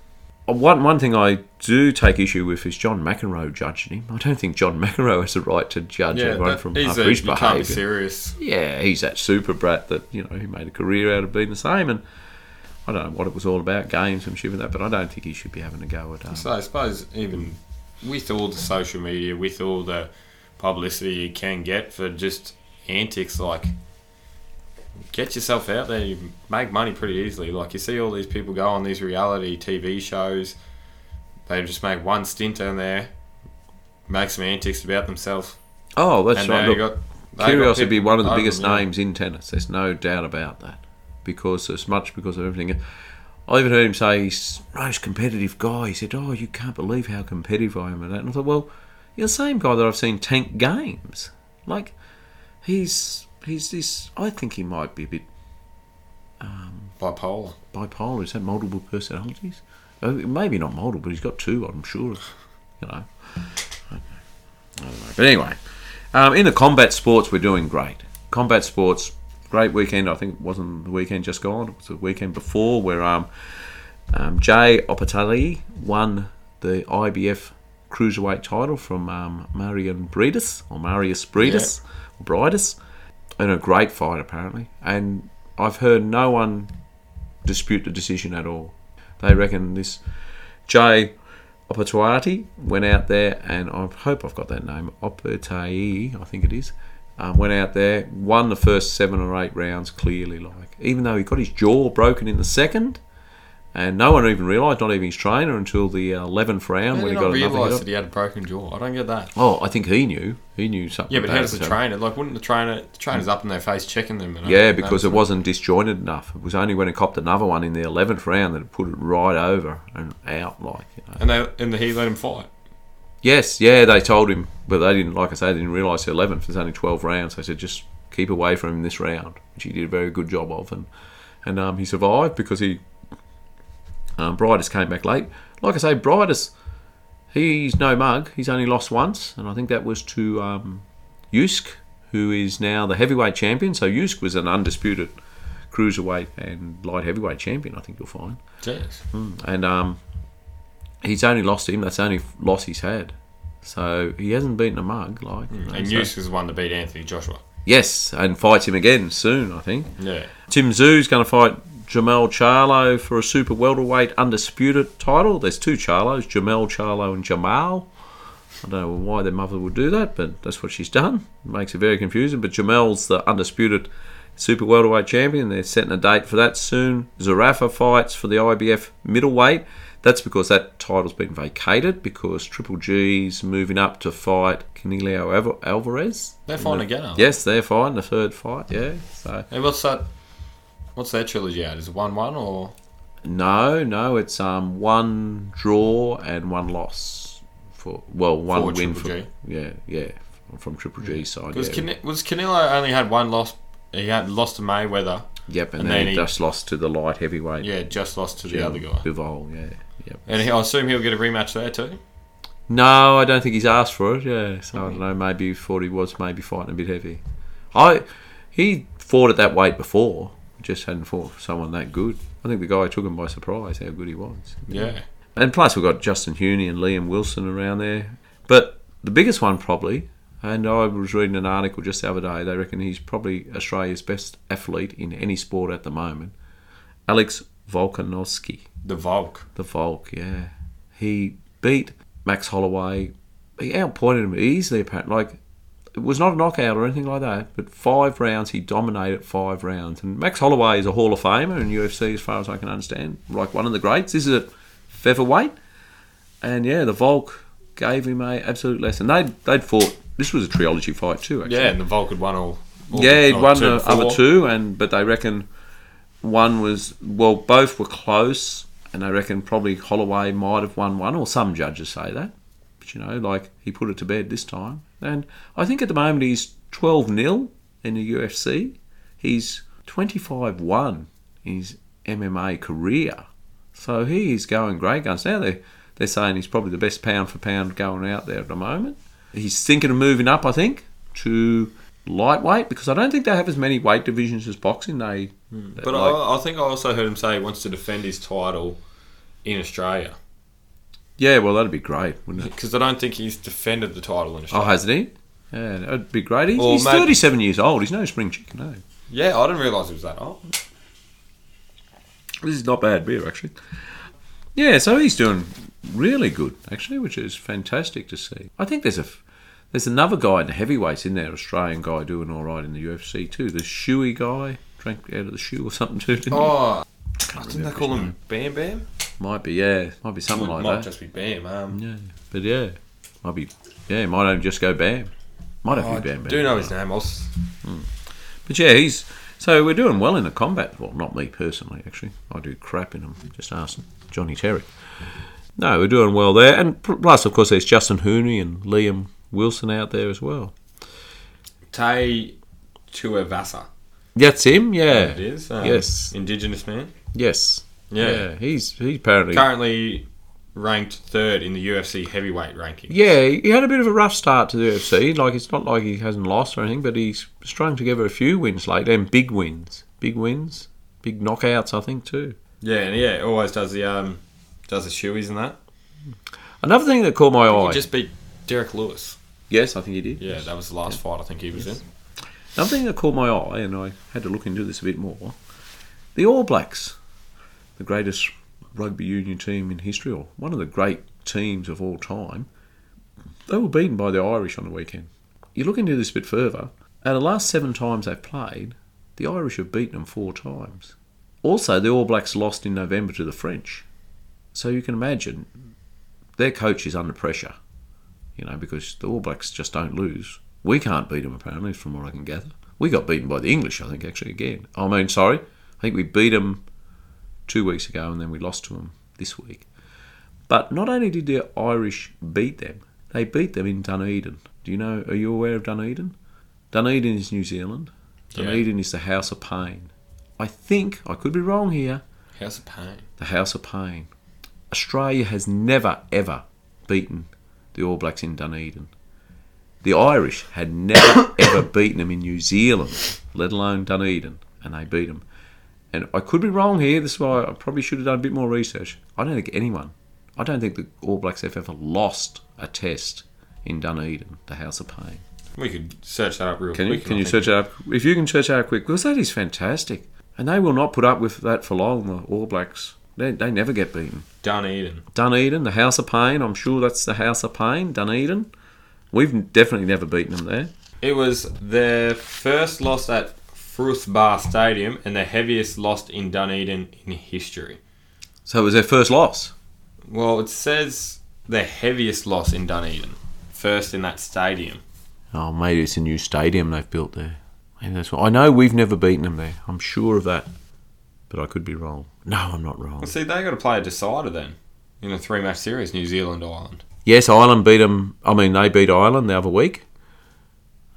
[0.46, 4.06] one one thing I do take issue with is John McEnroe judging him.
[4.10, 6.88] I don't think John McEnroe has a right to judge Yeah, everyone that, from he's
[6.88, 8.36] after a, his you can't be serious.
[8.40, 11.50] Yeah, he's that super brat that you know he made a career out of being
[11.50, 12.02] the same, and
[12.88, 14.88] I don't know what it was all about, games and shit and that, but I
[14.88, 16.26] don't think he should be having a go at.
[16.26, 17.56] Um, So I suppose even
[18.08, 20.10] with all the social media, with all the
[20.58, 22.54] publicity you can get for just
[22.88, 23.66] antics, like
[25.12, 26.04] get yourself out there.
[26.04, 27.52] You make money pretty easily.
[27.52, 30.56] Like you see all these people go on these reality TV shows.
[31.48, 33.10] They just make one stint down there,
[34.10, 35.56] make some antics about themselves,
[35.96, 36.68] oh, that's and right.
[36.68, 36.98] Look, got.
[37.48, 38.78] Kyrgios would be one of the biggest them, yeah.
[38.78, 39.52] names in tennis.
[39.52, 40.84] There's no doubt about that.
[41.24, 42.82] Because as much because of everything.
[43.50, 45.90] I even heard him say he's most competitive guy.
[45.90, 48.20] He said, "Oh, you can't believe how competitive I am," and that.
[48.20, 48.70] And I thought, well,
[49.16, 51.32] you're the same guy that I've seen tank games.
[51.66, 51.94] Like,
[52.62, 54.12] he's he's this.
[54.16, 55.24] I think he might be a bit
[57.00, 57.54] bipolar.
[57.74, 58.24] bipolar.
[58.24, 59.62] Is that multiple personalities?
[60.02, 61.66] Uh, maybe not multiple, but he's got two.
[61.66, 62.16] I'm sure.
[62.82, 63.04] You know.
[63.36, 63.42] I
[63.90, 64.00] don't know.
[64.78, 65.14] I don't know.
[65.16, 65.54] But anyway,
[66.14, 67.98] um, in the combat sports, we're doing great.
[68.30, 69.14] Combat sports,
[69.50, 70.10] great weekend.
[70.10, 71.70] I think it wasn't the weekend just gone.
[71.70, 73.28] It was the weekend before where um,
[74.14, 77.52] um, Jay Opatali won the IBF
[77.90, 81.82] cruiserweight title from um, Marion Briedis or Marius Briedis
[82.20, 82.76] or Bridis.
[83.40, 84.70] And a great fight apparently.
[84.82, 86.70] And I've heard no one
[87.46, 88.74] dispute the decision at all.
[89.20, 90.00] They reckon this
[90.68, 91.14] Jay
[91.70, 96.54] Opatuati went out there, and I hope I've got that name, Opatai, I think it
[96.54, 96.72] is,
[97.18, 100.40] um, went out there, won the first seven or eight rounds clearly.
[100.40, 103.00] Like even though he got his jaw broken in the second,
[103.76, 107.04] And no one even realised, not even his trainer, until the eleventh round How when
[107.04, 108.74] he he got another hit realise that he had a broken jaw?
[108.74, 109.32] I don't get that.
[109.38, 110.36] Oh, I think he knew.
[110.56, 111.14] He knew something.
[111.14, 112.18] Yeah, but how does the trainer like?
[112.18, 112.82] Wouldn't the trainer?
[112.82, 114.36] The trainer's up in their face checking them.
[114.36, 116.36] And Yeah, because it wasn't disjointed enough.
[116.36, 118.88] It was only when it copped another one in the eleventh round that it put
[118.88, 120.64] it right over and out.
[120.64, 121.18] Like, you know.
[121.20, 122.48] And they and he let him fight.
[123.22, 125.14] yes, yeah, they told him, but they didn't.
[125.14, 126.48] Like I say, they didn't realise the eleventh.
[126.48, 127.36] There's only twelve rounds.
[127.36, 130.30] They said just keep away from him this round, which he did a very good
[130.30, 130.86] job of, and
[131.46, 132.80] and um, he survived because he.
[134.18, 135.26] Um, came back late.
[135.62, 136.52] Like I say, Bridus,
[137.34, 138.32] he's no mug.
[138.36, 140.82] He's only lost once, and I think that was to um,
[141.34, 141.68] Usyk,
[142.12, 143.74] who is now the heavyweight champion.
[143.74, 145.10] So Usyk was an undisputed
[145.72, 147.76] cruiserweight and light heavyweight champion.
[147.76, 149.02] I think you'll find, Jeez.
[149.46, 150.00] and um,
[151.04, 151.82] he's only lost him.
[151.82, 153.14] That's the only loss he's had.
[153.62, 155.22] So he hasn't beaten a mug.
[155.22, 157.40] Like, you know, And so- Usyk is the one to beat Anthony Joshua.
[157.66, 159.52] yes, and fights him again soon.
[159.52, 159.86] I think.
[160.00, 160.26] Yeah.
[160.50, 161.56] Tim Tszyu's going to fight
[161.88, 165.40] Jermell Charlo for a super welterweight undisputed title.
[165.40, 167.86] There's two Charlos, Jermell Charlo and Jermall.
[168.66, 171.26] I don't know why their mother would do that, but that's what she's done.
[171.46, 172.42] It makes it very confusing.
[172.42, 173.88] But Jermell's the undisputed
[174.36, 175.50] super welterweight champion.
[175.50, 177.08] They're setting a date for that soon.
[177.20, 179.64] Zerafa fights for the IBF middleweight.
[180.02, 186.36] That's because that title's been vacated because Triple G's moving up to fight Canelo Alvarez.
[186.46, 187.04] They're fighting again.
[187.04, 187.24] aren't they?
[187.24, 188.72] Yes, they're fighting the third fight.
[188.72, 190.04] Yeah, so And what's that?
[190.98, 191.78] What's their trilogy out?
[191.78, 192.74] Is it one one or?
[193.24, 199.22] No, no, it's um one draw and one loss for well one For win Triple
[199.22, 200.12] for yeah yeah
[200.58, 201.54] from Triple G's side.
[201.54, 201.76] Was, Yeah.
[201.76, 203.54] Cane- was Canelo only had one loss?
[203.94, 205.22] He had lost to Mayweather.
[205.48, 207.64] yep, and, and then, then he just lost to the light heavyweight.
[207.64, 208.98] Yeah, just lost to the other guy.
[209.04, 209.54] Bivol.
[209.54, 209.78] Yeah,
[210.08, 210.20] yep.
[210.26, 212.00] And he, I assume he'll get a rematch there too.
[212.70, 214.24] No, I don't think he's asked for it.
[214.24, 215.14] Yeah, so I don't know.
[215.14, 217.20] Maybe he thought he was maybe fighting a bit heavy.
[217.76, 218.02] I
[218.50, 220.32] he fought at that weight before.
[220.62, 222.18] Just hadn't fought someone that good.
[222.44, 224.56] I think the guy took him by surprise how good he was.
[224.68, 225.02] Yeah.
[225.36, 228.18] And plus, we've got Justin Huni and Liam Wilson around there.
[228.48, 230.10] But the biggest one, probably,
[230.42, 234.02] and I was reading an article just the other day, they reckon he's probably Australia's
[234.02, 236.34] best athlete in any sport at the moment.
[237.08, 239.46] Alex Volkanovski, The Volk.
[239.56, 240.50] the Volk, yeah.
[240.98, 241.92] He beat
[242.26, 243.12] Max Holloway.
[243.60, 245.16] He outpointed him easily, apparently.
[245.16, 245.40] Like,
[245.98, 249.64] it was not a knockout or anything like that, but five rounds, he dominated five
[249.64, 250.04] rounds.
[250.04, 252.70] And Max Holloway is a Hall of Famer in UFC, as far as I can
[252.70, 253.18] understand.
[253.30, 254.14] Like one of the greats.
[254.14, 254.50] This is at
[254.88, 255.52] featherweight.
[256.42, 257.44] And yeah, the Volk
[257.76, 259.08] gave him a absolute lesson.
[259.08, 261.58] They'd, they'd fought, this was a trilogy fight too, actually.
[261.58, 262.60] Yeah, and the Volk had won all.
[262.92, 265.48] all Yeah, he'd won the other two, and but they reckon
[266.22, 271.16] one was well, both were close, and they reckon probably Holloway might have won one,
[271.16, 272.32] or some judges say that.
[272.88, 275.26] But you know, like he put it to bed this time, and
[275.56, 277.50] I think at the moment he's twelve 0
[277.84, 278.78] in the UFC.
[279.18, 281.08] He's twenty five one
[281.44, 283.26] in his MMA career,
[283.74, 285.26] so he is going great guns.
[285.26, 285.62] Now they
[285.96, 288.98] they're saying he's probably the best pound for pound going out there at the moment.
[289.34, 290.86] He's thinking of moving up, I think,
[291.16, 291.72] to
[292.06, 295.00] lightweight because I don't think they have as many weight divisions as boxing.
[295.00, 295.72] They, hmm.
[295.84, 298.18] But like- I, I think I also heard him say he wants to defend his
[298.20, 298.78] title
[299.44, 300.14] in Australia
[301.18, 302.52] yeah, well, that'd be great, wouldn't it?
[302.56, 305.10] because I don't think he's defended the title in Oh, hasn't he?
[305.52, 306.50] Yeah, that'd be great.
[306.50, 307.82] He's, Or he's maybe- 37 years old.
[307.82, 308.76] He's no spring chicken, no.
[309.10, 310.42] yeah, I didn't realise he was that old.
[312.44, 313.52] This is not bad beer, actually.
[314.56, 315.46] Yeah, so he's doing
[315.94, 318.50] really good, actually, which is fantastic to see.
[318.60, 319.06] I think there's a
[319.72, 322.84] there's another guy in the heavyweights in there, Australian guy doing all right in the
[322.86, 323.50] UFC too.
[323.50, 326.16] The shoey guy drank out of the shoe or something too.
[326.16, 326.40] Didn't he?
[326.40, 326.84] Oh,
[327.20, 328.16] Can't didn't they call him.
[328.28, 328.88] Bam Bam?
[329.20, 330.84] Might be, yeah, might be something like might that.
[330.84, 331.46] just be Bam.
[331.46, 331.96] Um, Yeah,
[332.32, 332.70] but yeah,
[333.24, 333.50] might be.
[333.90, 335.10] Yeah, might only just go Bam.
[335.64, 336.30] Might have oh, I be Bam Bam.
[336.30, 336.92] do know his name.
[336.92, 337.28] I was,
[338.48, 339.06] But yeah, he's
[339.40, 340.80] so we're doing well in the combat.
[340.80, 342.12] Well, not me personally, actually.
[342.32, 343.16] I do crap in them.
[343.36, 343.80] Just ask
[344.12, 344.64] Johnny Terry.
[345.58, 349.72] No, we're doing well there, and plus, of course, there's Justin Huni and Liam Wilson
[349.72, 350.54] out there as well.
[351.72, 352.32] Tai
[352.92, 353.66] Tuivasa.
[354.16, 354.74] That's him.
[354.74, 355.06] Yeah.
[355.10, 355.52] It is.
[355.52, 356.12] um, Yes.
[356.14, 356.92] Indigenous man.
[357.20, 357.64] Yes.
[357.92, 358.36] Yeah.
[358.36, 359.36] He's he apparently.
[359.36, 360.08] Currently
[360.54, 362.90] ranked third in the UFC heavyweight ranking.
[362.92, 365.16] Yeah, he had a bit of a rough start to the UFC.
[365.18, 368.40] Like it's not like he hasn't lost or anything, but he's strung together a few
[368.40, 370.68] wins lately, and big wins, big wins,
[371.02, 372.36] big knockouts, I think too.
[372.62, 374.18] Yeah, and yeah, always does the um,
[374.68, 375.56] does the shoeies and that.
[376.64, 377.68] Another thing that caught my eye.
[377.68, 378.10] He just beat
[378.48, 379.18] Derrick Lewis.
[379.50, 380.22] yes, I think he did.
[380.22, 381.78] Yeah, that was the last fight I think he was in.
[382.56, 384.98] Another thing that caught my eye, and I had to look into this a bit
[384.98, 385.34] more,
[386.16, 386.98] the All Blacks,
[387.78, 388.30] the greatest
[388.76, 392.48] rugby union team in history, or one of the great teams of all time,
[393.48, 395.08] they were beaten by the Irish on the weekend.
[395.54, 396.70] You look into this a bit further,
[397.04, 398.76] of the last seven times they've played,
[399.16, 400.96] the Irish have beaten them four times.
[401.44, 403.86] Also, the All Blacks lost in November to the French.
[404.54, 405.46] So you can imagine
[406.38, 407.54] their coach is under pressure,
[408.36, 410.40] you know, because the All Blacks just don't lose.
[410.64, 412.50] We can't beat them, apparently, from what I can gather.
[412.80, 414.68] We got beaten by the English, I think, actually, again.
[414.76, 415.40] I mean, sorry.
[415.40, 416.66] I think we beat them
[417.48, 419.62] two weeks ago and then we lost to them this week.
[420.48, 424.40] But not only did the Irish beat them, they beat them in Dunedin.
[424.64, 426.16] Do you know, are you aware of Dunedin?
[426.72, 427.90] Dunedin is New Zealand.
[428.36, 428.44] Yeah.
[428.46, 429.90] Dunedin is the House of Pain.
[430.40, 432.04] I think, I could be wrong here,
[432.40, 432.98] How's the pain?
[433.18, 434.08] the House of Pain.
[434.72, 436.44] Australia has never, ever
[436.88, 437.26] beaten
[437.74, 438.90] the All Blacks in Dunedin.
[439.84, 444.86] The Irish had never, ever beaten them in New Zealand, let alone Dunedin, and they
[444.86, 445.24] beat them.
[445.98, 448.22] And I could be wrong here, this is why I probably should have done a
[448.22, 449.00] bit more research.
[449.18, 449.92] I don't think anyone,
[450.38, 453.24] I don't think the All Blacks have ever lost a test
[453.66, 455.20] in Dunedin, the House of Pain.
[455.58, 457.00] We could search that up real Can quick.
[457.00, 457.72] you, can you search it up?
[457.92, 460.08] If you can search it up quick, because that is fantastic.
[460.38, 462.94] And they will not put up with that for long, the All Blacks.
[463.18, 464.22] They, they never get beaten.
[464.44, 465.02] Dunedin.
[465.16, 466.44] Dunedin, the House of Pain.
[466.44, 468.52] I'm sure that's the House of Pain, Dunedin.
[469.12, 470.70] We've definitely never beaten them there.
[471.02, 473.34] It was their first loss at
[473.78, 477.78] Forsyth Barr Stadium and the heaviest loss in Dunedin in history.
[478.44, 479.54] So it was their first loss.
[480.10, 483.14] Well, it says the heaviest loss in Dunedin.
[483.52, 484.80] First in that stadium.
[485.32, 487.38] Oh, maybe it's a new stadium they've built there.
[487.80, 489.54] Maybe that's what, I know we've never beaten them there.
[489.68, 490.48] I'm sure of that.
[491.30, 492.06] But I could be wrong.
[492.26, 493.02] No, I'm not wrong.
[493.02, 494.56] Well, see, they got to play a decider then
[495.04, 496.84] in a three match series, New Zealand Ireland.
[497.06, 498.18] Yes, Ireland beat them.
[498.26, 499.86] I mean, they beat Ireland the other week,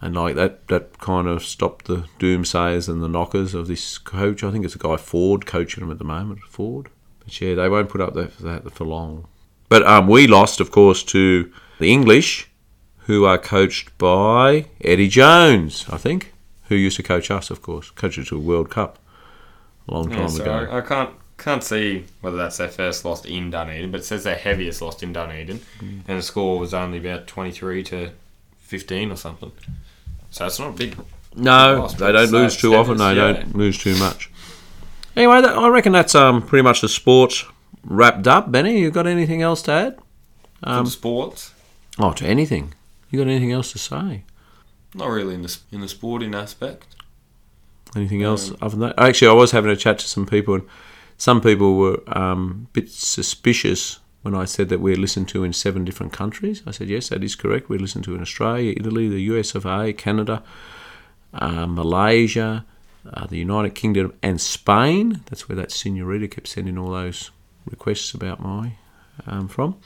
[0.01, 4.43] and like that, that kind of stopped the doomsayers and the knockers of this coach.
[4.43, 6.41] I think it's a guy Ford coaching them at the moment.
[6.49, 6.89] Ford,
[7.25, 9.27] but yeah, they won't put up that for, that for long.
[9.69, 12.49] But um, we lost, of course, to the English,
[13.05, 16.33] who are coached by Eddie Jones, I think,
[16.69, 18.99] who used to coach us, of course, coached us to a World Cup
[19.89, 20.69] a long time Yeah, so ago.
[20.71, 24.25] I, I can't can't see whether that's their first loss in Dunedin, but it says
[24.25, 26.03] their heaviest loss in Dunedin, Mm.
[26.07, 28.11] and the score was only about twenty three to
[28.59, 29.51] fifteen or something.
[30.31, 30.97] So it's not a big.
[31.35, 32.99] No, lost, they don't lose too often.
[32.99, 33.33] They yeah.
[33.33, 34.31] don't lose too much.
[35.17, 37.45] Anyway, that, I reckon that's um pretty much the sports
[37.85, 38.51] wrapped up.
[38.51, 39.99] Benny, you got anything else to add?
[40.63, 41.55] Um, the sports,
[41.99, 42.75] oh, to anything?
[43.11, 44.25] You got anything else to say?
[44.95, 46.97] not really in the in the sporting aspect.
[47.97, 48.95] Anything else other than that?
[48.99, 50.69] Actually, I was having a chat to some people, and
[51.17, 55.53] some people were um, a bit suspicious when I said that we're listened to in
[55.53, 56.63] seven different countries.
[56.67, 57.69] I said, yes, that is correct.
[57.71, 60.43] We're listened to in Australia, Italy, the US of A, Canada,
[61.33, 62.67] uh, Malaysia,
[63.13, 65.23] uh, the United Kingdom, and Spain.
[65.27, 67.31] That's where that senorita kept sending all those
[67.65, 68.73] requests about my
[69.27, 69.77] um, from.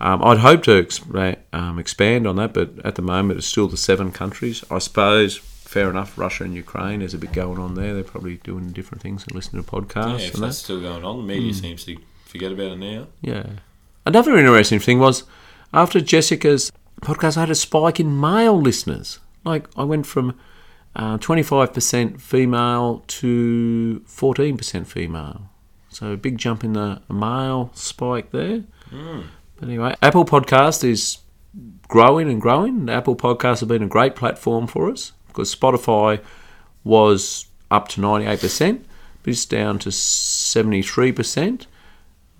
[0.00, 3.68] Um, I'd hope to exp- um, expand on that, but at the moment it's still
[3.68, 4.62] the seven countries.
[4.70, 7.94] I suppose, fair enough, Russia and Ukraine, there's a bit going on there.
[7.94, 10.64] They're probably doing different things and listening to podcasts yeah, if and that's that.
[10.64, 11.58] still going on, the media Hmm.
[11.58, 11.96] seems to
[12.34, 13.06] forget about it now.
[13.20, 13.46] Yeah.
[14.04, 15.22] Another interesting thing was
[15.72, 19.20] after Jessica's podcast, I had a spike in male listeners.
[19.44, 20.36] Like I went from
[20.96, 25.48] uh, 25% female to 14% female.
[25.90, 28.64] So a big jump in the male spike there.
[29.56, 31.18] But anyway, Apple Podcast is
[31.86, 32.90] growing and growing.
[32.90, 36.20] Apple Podcasts have been a great platform for us because Spotify
[36.82, 38.82] was up to 98%,
[39.22, 41.66] but it's down to 73%.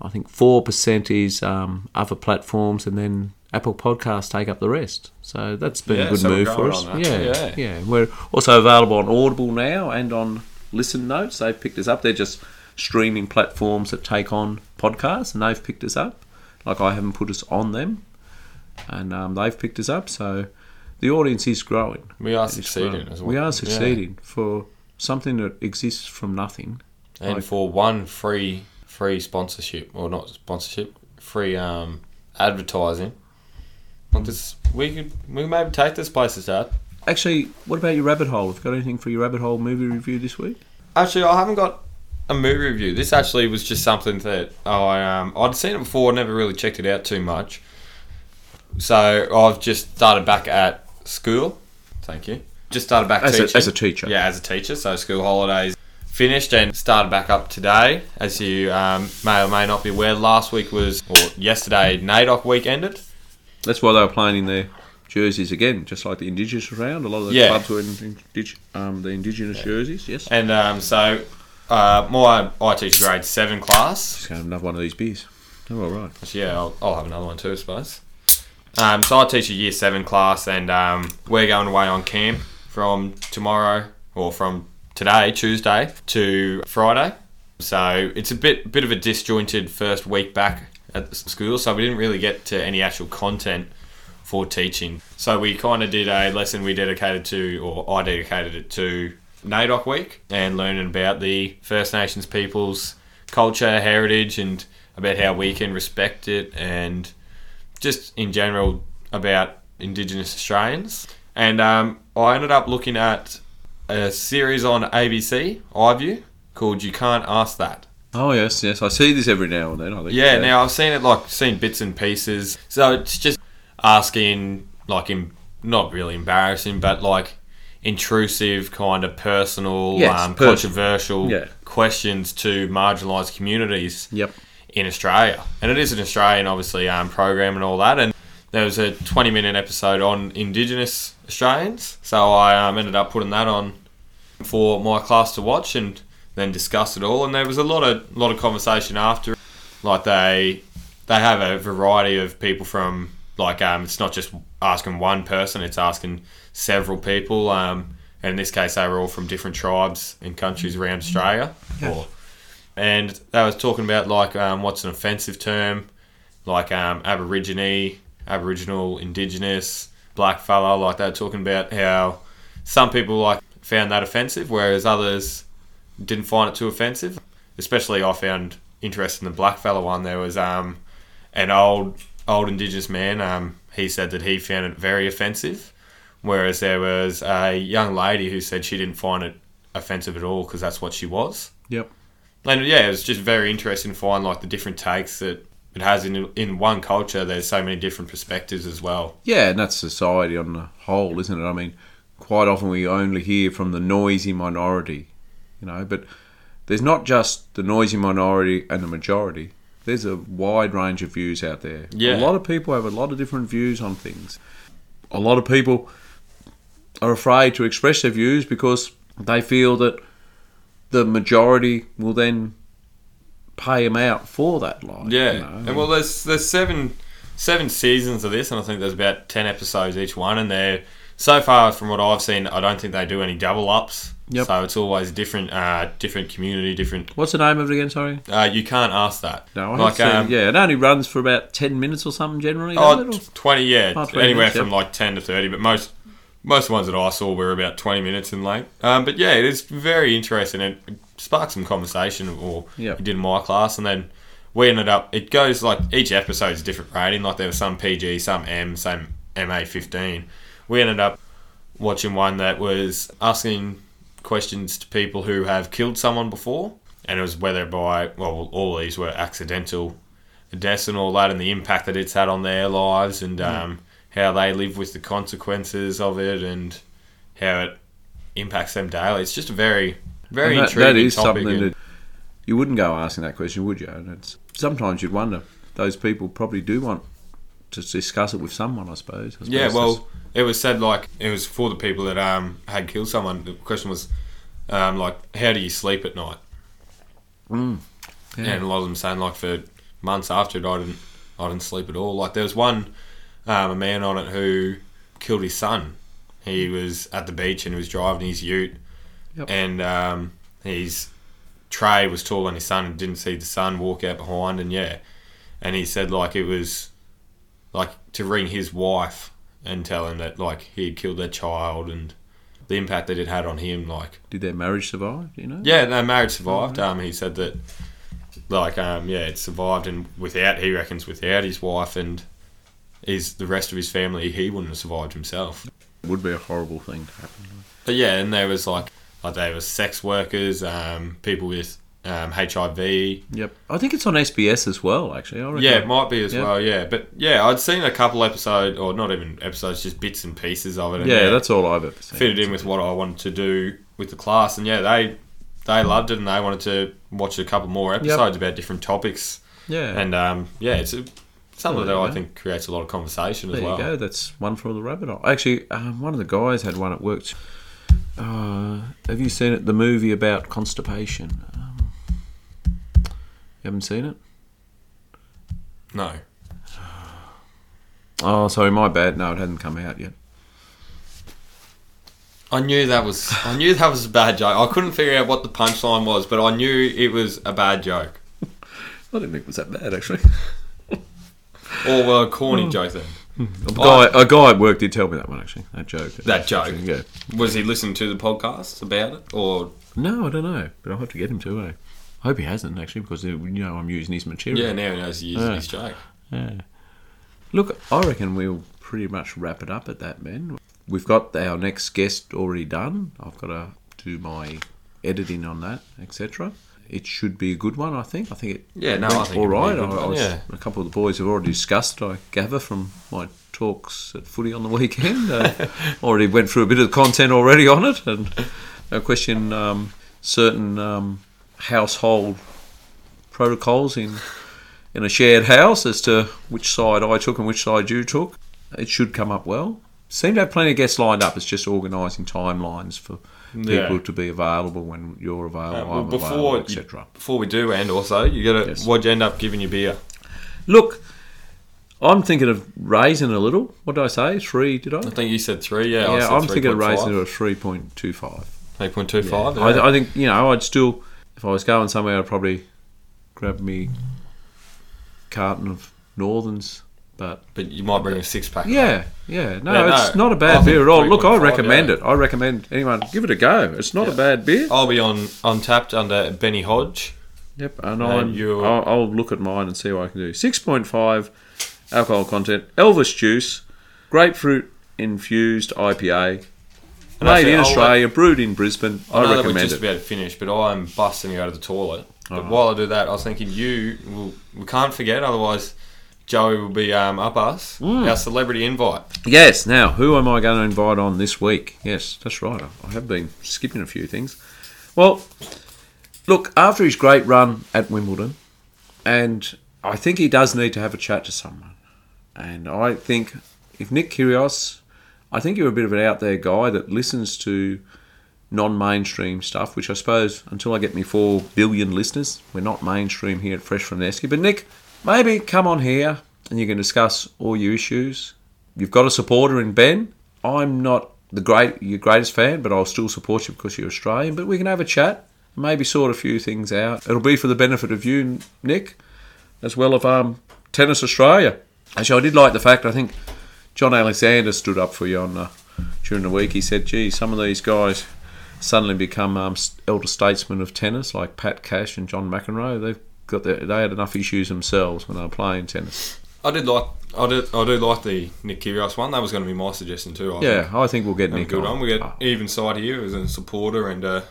[0.01, 5.11] I think 4% is um, other platforms, and then Apple Podcasts take up the rest.
[5.21, 6.83] So that's been Yeah, a good so move for us.
[6.97, 7.53] Yeah, Yeah.
[7.55, 7.83] yeah.
[7.83, 10.41] We're also available on Audible now and on
[10.73, 11.37] Listen Notes.
[11.37, 12.01] They've picked us up.
[12.01, 12.41] They're just
[12.75, 16.25] streaming platforms that take on podcasts, and they've picked us up.
[16.65, 18.03] Like I haven't put us on them,
[18.89, 20.09] and um, they've picked us up.
[20.09, 20.47] So
[20.99, 22.03] the audience is growing.
[22.19, 23.23] We are It's succeeding well.
[23.23, 24.65] We are succeeding for
[24.97, 26.81] something that exists from nothing.
[27.21, 28.63] And Like- for one free
[28.95, 32.01] free sponsorship or not sponsorship, free um
[32.39, 33.11] advertising.
[34.13, 36.71] Like this, we could we maybe take this place to start.
[37.07, 38.47] Actually, what about your rabbit hole?
[38.47, 40.59] Have you got anything for your rabbit hole movie review this week?
[40.95, 41.83] Actually, I haven't got
[42.29, 42.93] a movie review.
[42.95, 46.79] This actually was just something that I um I'd seen it before, never really checked
[46.79, 47.61] it out too much.
[48.77, 51.59] So I've just started back at school.
[52.03, 52.41] Thank you.
[52.71, 54.07] Just started back As a- as a teacher.
[54.09, 54.75] Yeah, as a teacher.
[54.75, 55.74] So school holidays
[56.15, 58.01] finished and started back up today.
[58.17, 62.45] As you um, may or may not be aware, last week was or yesterday NAIDOC
[62.45, 63.01] week ended.
[63.63, 64.69] That's why they were playing in their
[65.09, 67.03] jerseys again, just like the Indigenous round.
[67.03, 67.49] A lot of the Yeah.
[67.49, 70.07] clubs were in, in um, the Indigenous jerseys.
[70.07, 70.29] Yes.
[70.31, 71.21] And um, so
[71.69, 74.15] uh, my I teach grade seven class.
[74.15, 75.25] Just gonna have another one of these beers.
[75.69, 76.11] Oh, all right.
[76.25, 77.99] So yeah, I'll, I'll have another one too, I suppose.
[78.77, 82.39] Um, so I teach a year seven class, and um, we're going away on camp
[82.69, 87.13] from tomorrow or from today, Tuesday, to Friday.
[87.59, 91.83] So it's a bit bit of a disjointed first week back at school, so we
[91.83, 93.67] didn't really get to any actual content
[94.23, 95.01] for teaching.
[95.17, 99.13] So we kind of did a lesson we dedicated to, or I dedicated it to
[99.45, 102.95] NAIDOC Week and learning about the First Nations peoples'
[103.27, 104.65] culture, heritage, and
[104.97, 107.11] about how we can respect it, and
[107.79, 108.83] just in general
[109.13, 111.07] about Indigenous Australians.
[111.35, 113.39] And um, I ended up looking at
[113.89, 116.23] a series on ABC, iView,
[116.53, 117.85] called You Can't Ask That.
[118.13, 118.81] Oh yes, yes.
[118.81, 119.93] I see this every now and then.
[119.93, 120.13] I think.
[120.13, 122.57] Yeah, now I've seen it like seen bits and pieces.
[122.69, 123.37] So it's just
[123.83, 125.31] asking like in
[125.63, 127.33] not really embarrassing, but like
[127.83, 130.51] intrusive, kind of personal, Yes, um, personal.
[130.55, 131.45] controversial Yeah.
[131.65, 134.33] questions to marginalised communities Yep.
[134.69, 135.43] in Australia.
[135.61, 137.99] And it is an Australian, obviously, um, program and all that.
[137.99, 138.13] And
[138.55, 141.97] there was a 20 minute episode on Indigenous Australians.
[142.01, 143.73] So I um, ended up putting that on
[144.43, 146.01] for my class to watch and
[146.35, 147.25] then discuss it all.
[147.25, 149.35] And there was a lot of lot of conversation after.
[149.83, 150.63] Like they
[151.07, 155.61] they have a variety of people from like um, it's not just asking one person;
[155.61, 156.21] it's asking
[156.53, 157.49] several people.
[157.49, 161.53] Um, and in this case, they were all from different tribes and countries around Australia.
[161.83, 162.07] Or,
[162.77, 165.89] and they was talking about like um, what's an offensive term,
[166.45, 170.79] like um, Aborigine, Aboriginal, Indigenous, blackfella.
[170.79, 172.19] Like they were talking about how
[172.63, 175.45] some people like found that offensive, whereas others
[176.03, 177.19] didn't find it too offensive.
[177.57, 180.03] Especially, I found interesting the blackfella one.
[180.03, 180.77] There was um,
[181.33, 183.21] an old old Indigenous man.
[183.21, 185.73] Um, he said that he found it very offensive,
[186.21, 189.35] whereas there was a young lady who said she didn't find it
[189.73, 191.51] offensive at all because that's what she was.
[191.69, 191.91] Yep.
[192.45, 195.45] And yeah, it was just very interesting to find like the different takes that
[195.75, 197.25] it has in in one culture.
[197.25, 199.17] There's so many different perspectives as well.
[199.23, 201.45] Yeah, and that's society on the whole, isn't it?
[201.45, 201.73] I mean,
[202.17, 205.09] quite often we only hear from the noisy minority,
[205.61, 206.05] you know, but
[206.67, 209.51] there's not just the noisy minority and the majority.
[209.83, 211.87] There's a wide range of views out there.
[211.91, 212.15] Yeah.
[212.15, 214.39] A lot of people have a lot of different views on things.
[215.11, 215.89] A lot of people
[217.01, 219.99] are afraid to express their views because they feel that
[220.89, 222.55] the majority will then
[223.55, 225.05] pay them out for that lie.
[225.09, 225.63] Yeah, you know.
[225.67, 226.95] and well, there's there's seven
[227.35, 230.83] seven seasons of this, and I think there's about ten episodes each one, and they're
[231.17, 234.13] so far from what I've seen, I don't think they do any double ups.
[234.29, 234.47] Yep.
[234.47, 237.15] So it's always different, uh, different community, different.
[237.15, 237.91] What's the name of it again?
[237.91, 238.19] Sorry.
[238.27, 239.47] Uh, you can't ask that.
[239.55, 242.75] No, I like um, yeah, it only runs for about ten minutes or something generally.
[242.75, 243.29] Oh, it?
[243.35, 243.93] 20, yeah.
[243.95, 245.91] Oh, 20 anywhere minutes, from like 10 to 30, but most
[246.43, 248.69] most ones that I saw were about 20 minutes in length.
[248.83, 250.61] Um, but yeah, it is very interesting.
[250.61, 250.77] It
[251.17, 252.97] sparked some conversation, or Yep.
[252.97, 254.09] did in my class, and then
[254.53, 257.21] we ended up, it goes like each episode is different rating.
[257.23, 260.25] Like there was some PG, some M, some MA 15.
[260.67, 261.19] We ended up
[261.77, 263.81] watching one that was asking
[264.23, 266.73] questions to people who have killed someone before,
[267.05, 269.97] and it was whether by, well, all these were accidental
[270.57, 273.79] deaths and all that, and the impact that it's had on their lives, and um,
[274.11, 276.79] how they live with the consequences of it, and
[277.41, 277.77] how it
[278.37, 279.21] impacts them daily.
[279.21, 279.97] It's just a very,
[280.31, 281.77] very that, intriguing that is something and- that
[282.45, 283.87] you wouldn't go asking that question, would you?
[283.87, 285.41] And it's sometimes you'd wonder.
[285.75, 287.03] Those people probably do want
[287.71, 289.35] to discuss it with someone, I suppose.
[289.41, 292.59] I Yeah, suppose well, it was said like it was for the people that um
[292.67, 293.43] had killed someone.
[293.43, 294.07] The question was,
[294.69, 296.37] um, like, how do you sleep at night?
[297.49, 297.79] Mm,
[298.37, 298.43] yeah.
[298.45, 299.63] And a lot of them saying like for
[300.01, 300.97] months after it, I didn't,
[301.39, 302.15] I didn't sleep at all.
[302.15, 302.93] Like there was one,
[303.47, 304.75] um, a man on it who
[305.19, 305.95] killed his son.
[306.43, 308.77] He was at the beach and he was driving his Ute,
[309.37, 309.49] Yep.
[309.49, 310.31] and um,
[310.63, 311.09] his
[311.69, 314.71] tray was tall than his son and didn't see the son walk out behind and
[314.71, 314.97] yeah,
[315.61, 316.89] and he said like it was
[317.73, 319.31] like to ring his wife
[319.65, 322.13] and tell him that like he had killed their child and
[322.67, 325.29] the impact that it had on him like Did their marriage survive?
[325.35, 325.61] You know.
[325.63, 327.55] yeah their marriage survived um he said that
[328.49, 332.23] like um yeah it survived and without he reckons without his wife and
[333.05, 335.65] his the rest of his family he wouldn't have survived himself
[336.03, 337.45] It would be a horrible thing to happen.
[337.85, 338.91] but yeah and there was like
[339.25, 343.55] like there was sex workers um people with um, HIV Yep.
[343.67, 345.15] I think it's on SBS as well.
[345.15, 345.63] Actually, I reckon.
[345.63, 346.43] Yeah, it might be as Yeah.
[346.43, 346.61] well.
[346.61, 350.37] Yeah, but yeah, I'd seen a couple episodes, or not even episodes, just bits and
[350.37, 351.01] pieces of it.
[351.01, 352.19] And Yeah, that's all I've ever seen.
[352.19, 355.15] fitted in with what I wanted to do with the class, and yeah, they
[355.65, 359.39] they loved it, and they wanted to watch a couple more episodes about different topics,
[359.67, 359.99] Yeah.
[359.99, 361.05] and um, yeah, it's a,
[361.57, 363.77] something that I think creates a lot of conversation There as well.
[363.79, 363.95] you go.
[363.95, 365.21] That's one from the rabbit hole.
[365.25, 367.23] Actually, um, one of the guys had one at work.
[368.17, 369.65] Uh, have you seen it?
[369.65, 371.31] The movie about constipation.
[371.53, 371.91] Um,
[373.05, 373.11] you
[373.65, 374.17] haven't seen it?
[375.93, 376.13] No,
[378.23, 379.17] Oh, sorry, my bad.
[379.17, 380.13] No, it hadn't come out yet.
[382.51, 384.55] I knew that was I knew that was a bad joke.
[384.55, 387.83] I couldn't figure out what the punchline was, but I knew it was a bad
[387.83, 388.21] joke.
[388.43, 390.19] I didn't think it was that bad actually.
[390.89, 393.03] Or well, a corny joke then.
[393.37, 395.65] A guy, a guy at work did tell me that one actually.
[395.73, 396.13] That joke.
[396.13, 396.73] That joke.
[396.79, 397.01] Yeah.
[397.35, 399.33] Was he listening to the podcast about it?
[399.33, 401.61] Or No, I don't know, but I'll have to get him to.
[401.61, 401.71] Eh?
[402.23, 404.65] I hope he hasn't actually, because uh, you know I'm using his material.
[404.65, 405.55] yeah, now he knows he used Yeah.
[405.55, 405.95] his joke.
[406.31, 406.61] Yeah.
[407.51, 410.57] Look, I reckon we'll pretty much wrap it up at that, man.
[410.87, 413.11] We've got our next guest already done.
[413.19, 413.67] I've got to
[414.03, 414.59] do my
[415.03, 416.51] editing on that, etc.
[416.89, 418.31] It should be a good one, I think.
[418.31, 420.39] I think it Yeah, no, I think all a I, I was, yeah.
[420.51, 422.01] A couple of the boys have already discussed.
[422.01, 425.31] I gather from my talks at footy on the weekend.
[425.35, 425.67] Uh,
[426.03, 428.31] already went through a bit of the content already on it, and
[428.91, 431.19] no question um, certain um,
[431.57, 432.37] household
[433.31, 434.15] protocols in
[434.93, 438.39] in a shared house as to which side I took and which side you took.
[438.77, 439.81] It should come up well.
[440.07, 441.35] Seem to have plenty of guests lined up.
[441.35, 443.19] It's just organising timelines for
[443.53, 443.97] people Yeah.
[443.99, 447.07] to be available when you're Uh, available, well, I'm before etc.
[447.13, 448.85] Before we do, and also you got to Yes.
[448.85, 449.97] what'd you end up giving your beer?
[450.67, 451.01] Look,
[452.01, 453.73] I'm thinking of raising a little.
[453.83, 454.39] What did I say?
[454.39, 454.77] Three?
[454.77, 454.99] Did I?
[454.99, 455.93] I think you said three.
[455.93, 458.45] Yeah, I yeah, I'm thinking of raising it to a three point two five.
[458.77, 459.57] Three point two five.
[459.57, 461.01] I, I think you know I'd still,
[461.37, 462.63] if I was going somewhere, I'd probably
[463.35, 463.89] grab me
[465.29, 466.81] carton of Northerns.
[467.17, 468.65] But But you might bring a six pack.
[468.65, 471.07] yeah, yeah, no, Yeah, it's no, not a bad think beer at all.
[471.07, 471.95] Look, I recommend yeah.
[471.95, 471.99] it.
[472.03, 473.73] I recommend anyone give it a go.
[473.77, 474.67] It's not a bad beer.
[474.69, 477.13] I'll be on Untappd under Benny Hodge.
[477.57, 480.33] Yep, and And I'll, I'll look at mine and see what I can do.
[480.33, 481.31] Six point five
[481.91, 483.61] alcohol content, Elvis juice,
[484.09, 486.45] grapefruit infused IPA.
[487.21, 488.99] And Made in I'll Australia, brewed in Brisbane.
[489.13, 489.85] I I, know that we're recommend just it.
[489.85, 492.05] about to finish, but I'm busting you out of the toilet.
[492.29, 492.49] But Oh.
[492.49, 495.75] while I do that, I was thinking you will, we can't forget, otherwise
[496.25, 497.79] Joey will be um, up us.
[497.79, 498.09] Mm.
[498.09, 499.03] Our celebrity invite.
[499.25, 499.65] Yes.
[499.65, 501.77] Now, who am I going to invite on this week?
[501.83, 502.61] Yes, that's right.
[502.83, 504.41] I have been skipping a few things.
[504.95, 505.21] Well,
[506.27, 508.35] look, after his great run at Wimbledon,
[509.05, 511.75] and I think he does need to have a chat to someone.
[512.35, 513.35] And I think
[513.77, 514.79] if Nick Kyrgios,
[515.31, 517.79] I think you're a bit of an out there guy that listens to
[518.49, 523.41] non-mainstream stuff, which I suppose until I get me four billion listeners, we're not mainstream
[523.41, 524.29] here at Fresh from the Esky.
[524.29, 524.65] But Nick,
[525.05, 528.33] maybe come on here and you can discuss all your issues.
[528.75, 530.13] You've got a supporter in Ben.
[530.43, 534.35] I'm not the great your greatest fan, but I'll still support you because you're Australian.
[534.35, 537.07] But we can have a chat, maybe sort a few things out.
[537.07, 538.97] It'll be for the benefit of you, Nick,
[539.61, 540.39] as well as um,
[540.71, 541.57] Tennis Australia.
[541.95, 543.11] Actually, I did like the fact I think
[543.73, 545.49] John Alexander stood up for you on uh,
[546.03, 546.53] during the week.
[546.53, 548.05] He said, "Gee, some of these guys
[548.59, 549.55] suddenly become um,
[549.87, 552.81] elder statesmen of tennis, like Pat Cash and John McEnroe.
[552.81, 556.19] They've got their, they had enough issues themselves when they were playing tennis.
[556.43, 556.85] I did like
[557.17, 559.11] I did I do like the Nick Kyrgios one.
[559.11, 560.35] That was going to be my suggestion too.
[560.35, 560.73] I Yeah, think.
[560.75, 561.79] I think we'll get And Nick good on.
[561.79, 564.21] We get Uh, even side here as a supporter and uh,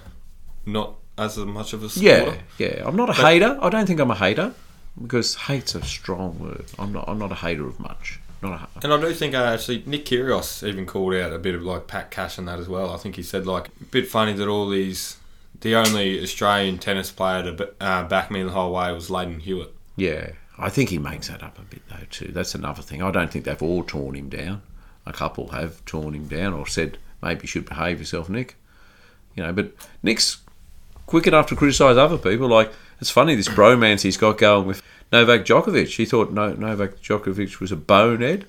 [0.67, 2.39] not as much of a supporter.
[2.59, 2.83] yeah, yeah.
[2.87, 3.59] I'm not a hater.
[3.61, 4.53] I don't think I'm a hater
[5.01, 6.67] because hate's a strong word.
[6.79, 7.09] I'm not.
[7.09, 8.21] I'm not a hater of much.
[8.43, 8.85] Not a.
[8.85, 11.87] And I do think uh, actually Nick Kyrgios even called out a bit of like
[11.89, 12.91] Pat Cash and that as well.
[12.93, 15.17] I think he said like a bit funny that all these
[15.65, 19.75] the only Australian tennis player to uh, back me the whole way was Lleyton Hewitt.
[19.97, 22.29] Yeah, I think he makes that up a bit though too.
[22.33, 23.03] That's another thing.
[23.03, 24.61] I don't think they've all torn him down.
[25.07, 28.57] A couple have torn him down or said maybe you should behave yourself, Nick.
[29.35, 30.43] You know, but Nick's
[31.07, 32.47] quick enough to criticise other people.
[32.47, 35.97] Like it's funny this bromance he's got going with Novak Djokovic.
[35.97, 38.45] He thought no, Novak Djokovic was a bonehead.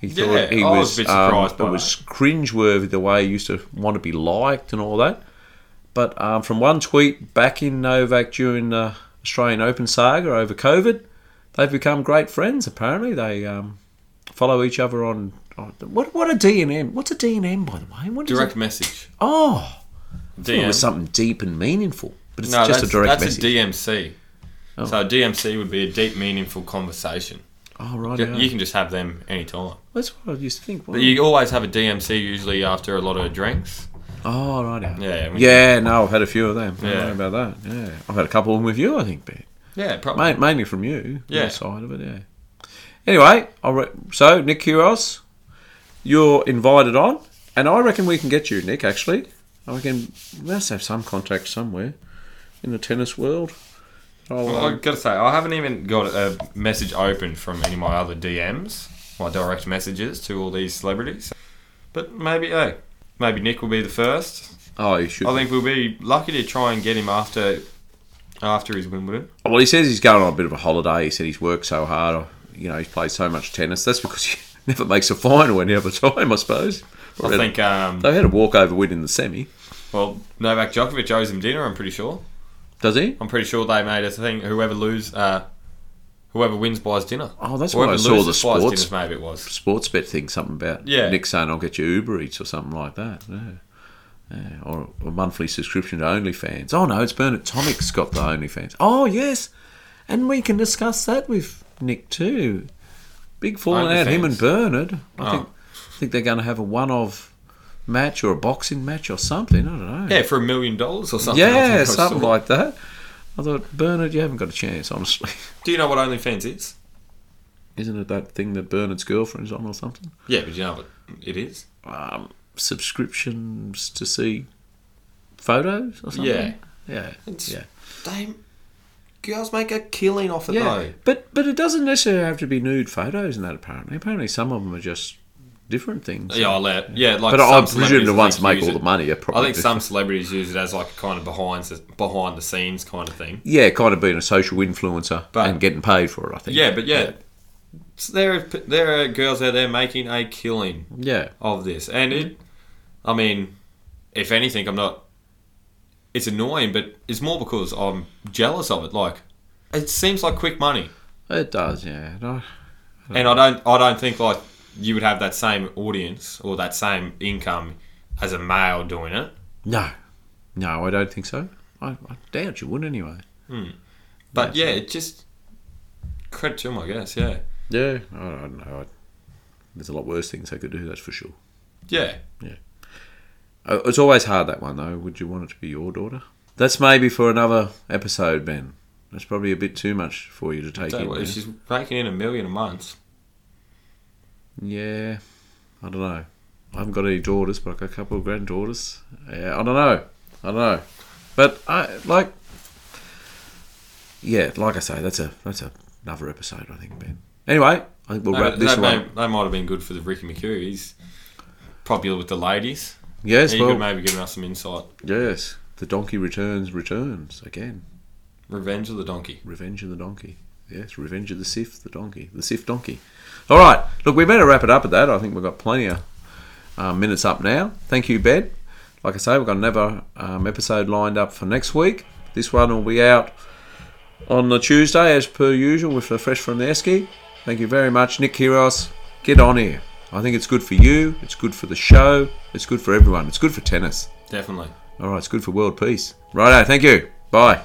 [0.00, 2.90] He Yeah, thought he I was was, a bit um, surprised it by was cringeworthy
[2.90, 5.22] the way he used to want to be liked and all that.
[5.98, 8.94] But um, from one tweet back in Novak during the
[9.24, 11.04] Australian Open saga over COVID,
[11.54, 12.68] they've become great friends.
[12.68, 13.78] Apparently, they um,
[14.26, 15.32] follow each other on.
[15.56, 16.92] on what what a DNM?
[16.92, 18.10] What's a DNM by the way?
[18.10, 19.10] What Direct message.
[19.20, 19.82] Oh,
[20.40, 20.66] thought it DM.
[20.68, 23.42] was something deep and meaningful, but it's no, just a direct that's message.
[23.42, 24.12] That's a DMC.
[24.78, 24.84] Oh.
[24.84, 27.40] So a DMC would be a deep, meaningful conversation.
[27.80, 28.36] oh right, You- yeah.
[28.36, 29.74] You can just have them anytime.
[29.94, 30.86] that's what I used to think.
[30.86, 33.87] But you always have a DMC usually after a lot of drinks.
[34.28, 34.96] Oh right, yeah.
[34.98, 35.34] Yeah.
[35.36, 36.76] Yeah, no, I've had a few of them.
[36.82, 37.06] I Yeah.
[37.06, 37.70] know about that.
[37.72, 38.98] Yeah, I've had a couple of them with you.
[38.98, 39.42] I think, Ben.
[39.74, 40.34] Yeah, probably.
[40.34, 41.22] Ma- mainly from you.
[41.28, 41.42] Yeah.
[41.42, 42.18] Your side of it, yeah.
[43.06, 45.20] Anyway, I'll re- so Nick Kyrgios,
[46.04, 47.20] you're invited on,
[47.56, 48.84] and I reckon we can get you, Nick.
[48.84, 49.26] Actually,
[49.66, 50.12] I reckon
[50.42, 51.94] we must have some contact somewhere
[52.62, 53.52] in the tennis world.
[54.30, 57.62] I'll, Well, um, I've got to say, I haven't even got a message open from
[57.64, 61.32] any of my other DMs, my direct messages to all these celebrities.
[61.94, 62.74] But maybe, hey,
[63.18, 64.52] maybe Nick will be the first.
[64.78, 65.26] oh, you should.
[65.26, 67.60] I think we'll be lucky to try and get him after
[68.42, 69.28] after his Wimbledon.
[69.44, 71.04] Well, he says he's going on a bit of a holiday.
[71.04, 72.26] He said he's worked so hard.
[72.54, 73.84] You know, he's played so much tennis.
[73.84, 76.82] That's because he never makes a final any other time, I suppose.
[77.22, 77.58] I think.
[77.58, 79.48] Um, they had a walkover win in the semi.
[79.92, 81.64] well, Novak Djokovic owes him dinner.
[81.64, 82.22] I'm pretty sure.
[82.80, 83.16] Does he?
[83.20, 84.40] I'm pretty sure they made it a thing.
[84.40, 85.44] Whoever lose, uh,
[86.38, 87.30] whoever wins buys dinner.
[87.40, 89.42] Oh, that's Whoever why I saw the sports maybe it was.
[89.42, 91.10] sports bet thing, something about Yeah.
[91.10, 93.24] Nick saying I'll get you Uber Eats or something like that.
[93.28, 93.40] Yeah.
[94.30, 94.60] Yeah.
[94.62, 96.72] Or a monthly subscription to OnlyFans.
[96.74, 98.74] Oh no, it's Bernard Tomic's got the OnlyFans.
[98.78, 99.48] Oh yes,
[100.08, 102.66] and we can discuss that with Nick too.
[103.40, 104.98] Big falling out, him and Bernard.
[105.18, 105.30] I Oh.
[105.30, 105.48] think
[105.98, 107.32] think they're going to have a one-off
[107.86, 109.66] match or a boxing match or something.
[109.66, 110.14] I don't know.
[110.14, 111.42] Yeah, for a million dollars or something.
[111.44, 112.76] Yeah, something like that.
[113.38, 115.30] I thought Bernard, you haven't got a chance, honestly.
[115.64, 116.74] Do you know what OnlyFans is?
[117.76, 120.10] Isn't it that thing that Bernard's girlfriend's on or something?
[120.26, 120.86] Yeah, but you know what
[121.22, 121.66] it is.
[121.84, 124.46] um, subscriptions to see
[125.36, 126.24] photos or something.
[126.24, 126.54] Yeah.
[126.88, 127.64] yeah, It's- yeah,
[128.04, 128.34] They
[129.22, 130.64] girls make a killing off it yeah.
[130.64, 130.92] though.
[131.04, 133.54] But but it doesn't necessarily have to be nude photos and that.
[133.54, 135.16] Apparently, apparently some of them are just
[135.68, 136.36] different things.
[136.36, 136.96] Yeah, I'll let.
[136.96, 137.32] Yeah, like.
[137.32, 139.42] but I presume the ones make all it- the money are probably.
[139.42, 142.42] I think some celebrities use it as like a kind of behind the behind the
[142.42, 143.40] scenes kind of thing.
[143.44, 146.36] Yeah, kind of being a social influencer But- and getting paid for it.
[146.36, 146.56] I think.
[146.56, 147.12] Yeah, but yeah,
[147.96, 152.12] So there are there are girls out there making a killing yeah, of this, and
[152.12, 152.38] it.
[153.04, 153.56] I mean,
[154.12, 155.04] if anything, I'm not.
[156.14, 158.92] It's annoying, but it's more because I'm jealous of it.
[158.94, 159.16] Like,
[159.74, 160.88] it seems like quick money,
[161.28, 161.84] it does.
[161.84, 162.42] Yeah, No,
[163.10, 163.62] and I don't.
[163.66, 164.38] I don't think like
[164.78, 167.76] you would have that same audience or that same income
[168.20, 169.32] as a male doing it.
[169.64, 169.90] no,
[170.56, 171.48] no, I don't think so.
[171.80, 173.18] I, I doubt you would anyway.
[173.46, 173.70] Hmm.
[174.32, 175.24] But yeah, it just
[176.30, 177.16] credit to him, I guess.
[177.16, 177.38] Yeah,
[177.70, 178.80] Yeah, I don't know.
[178.80, 178.86] I,
[179.76, 180.86] there's a lot worse things they could do.
[180.86, 181.32] That's for sure.
[181.88, 182.16] yeah.
[182.42, 182.56] Yeah.
[183.64, 184.96] Uh, it's always hard that one though.
[184.96, 186.22] Would you want it to be your daughter?
[186.56, 188.72] That's maybe for another episode, Ben.
[189.12, 191.08] That's probably a bit too much for you to take in.
[191.08, 192.96] what, she's raking in a million a month.
[194.60, 195.18] Yeah,
[195.82, 196.24] I don't know.
[196.74, 199.00] I haven't got any daughters, but I've got a couple of granddaughters.
[199.30, 200.04] Yeah, I don't know.
[200.42, 200.80] I don't know.
[201.36, 202.32] But I like.
[204.22, 205.70] Yeah, like I say, that's a that's a,
[206.04, 206.66] another episode.
[206.70, 207.18] I think, Ben.
[207.46, 208.98] Anyway, I think we'll No, wrap this that, one.
[208.98, 210.60] may, that might have been good for the Ricky McHugh.
[210.60, 210.94] He's
[211.84, 212.96] popular with the ladies.
[213.24, 214.84] Yes, he well, could maybe give us some insight.
[215.04, 215.56] yes.
[215.76, 217.84] The donkey returns, returns again.
[218.48, 219.40] Revenge of the donkey.
[219.44, 220.38] Revenge of the Donkey.
[220.68, 222.30] Yes, Revenge of the Sif, the donkey.
[222.32, 222.98] The Sif donkey.
[223.50, 223.84] All right.
[224.04, 225.08] Look, we better wrap it up at that.
[225.08, 226.02] I think we've got plenty of
[226.76, 227.72] um, minutes up now.
[227.88, 228.50] Thank you, Ben.
[229.02, 232.04] Like I say, we've got another um, episode lined up for next week.
[232.34, 233.32] This one will be out
[234.28, 237.08] on the Tuesday, as per usual, with the Fresh from the Esky.
[237.44, 238.90] Thank you very much, Nick Kyrgios.
[239.22, 239.80] Get on here.
[240.12, 241.14] I think it's good for you.
[241.22, 242.28] It's good for the show.
[242.54, 243.28] It's good for everyone.
[243.28, 244.08] It's good for tennis.
[244.28, 244.68] Definitely.
[245.00, 245.18] All right.
[245.18, 246.14] It's good for world peace.
[246.32, 246.64] Righto.
[246.64, 247.10] Thank you.
[247.30, 247.62] Bye.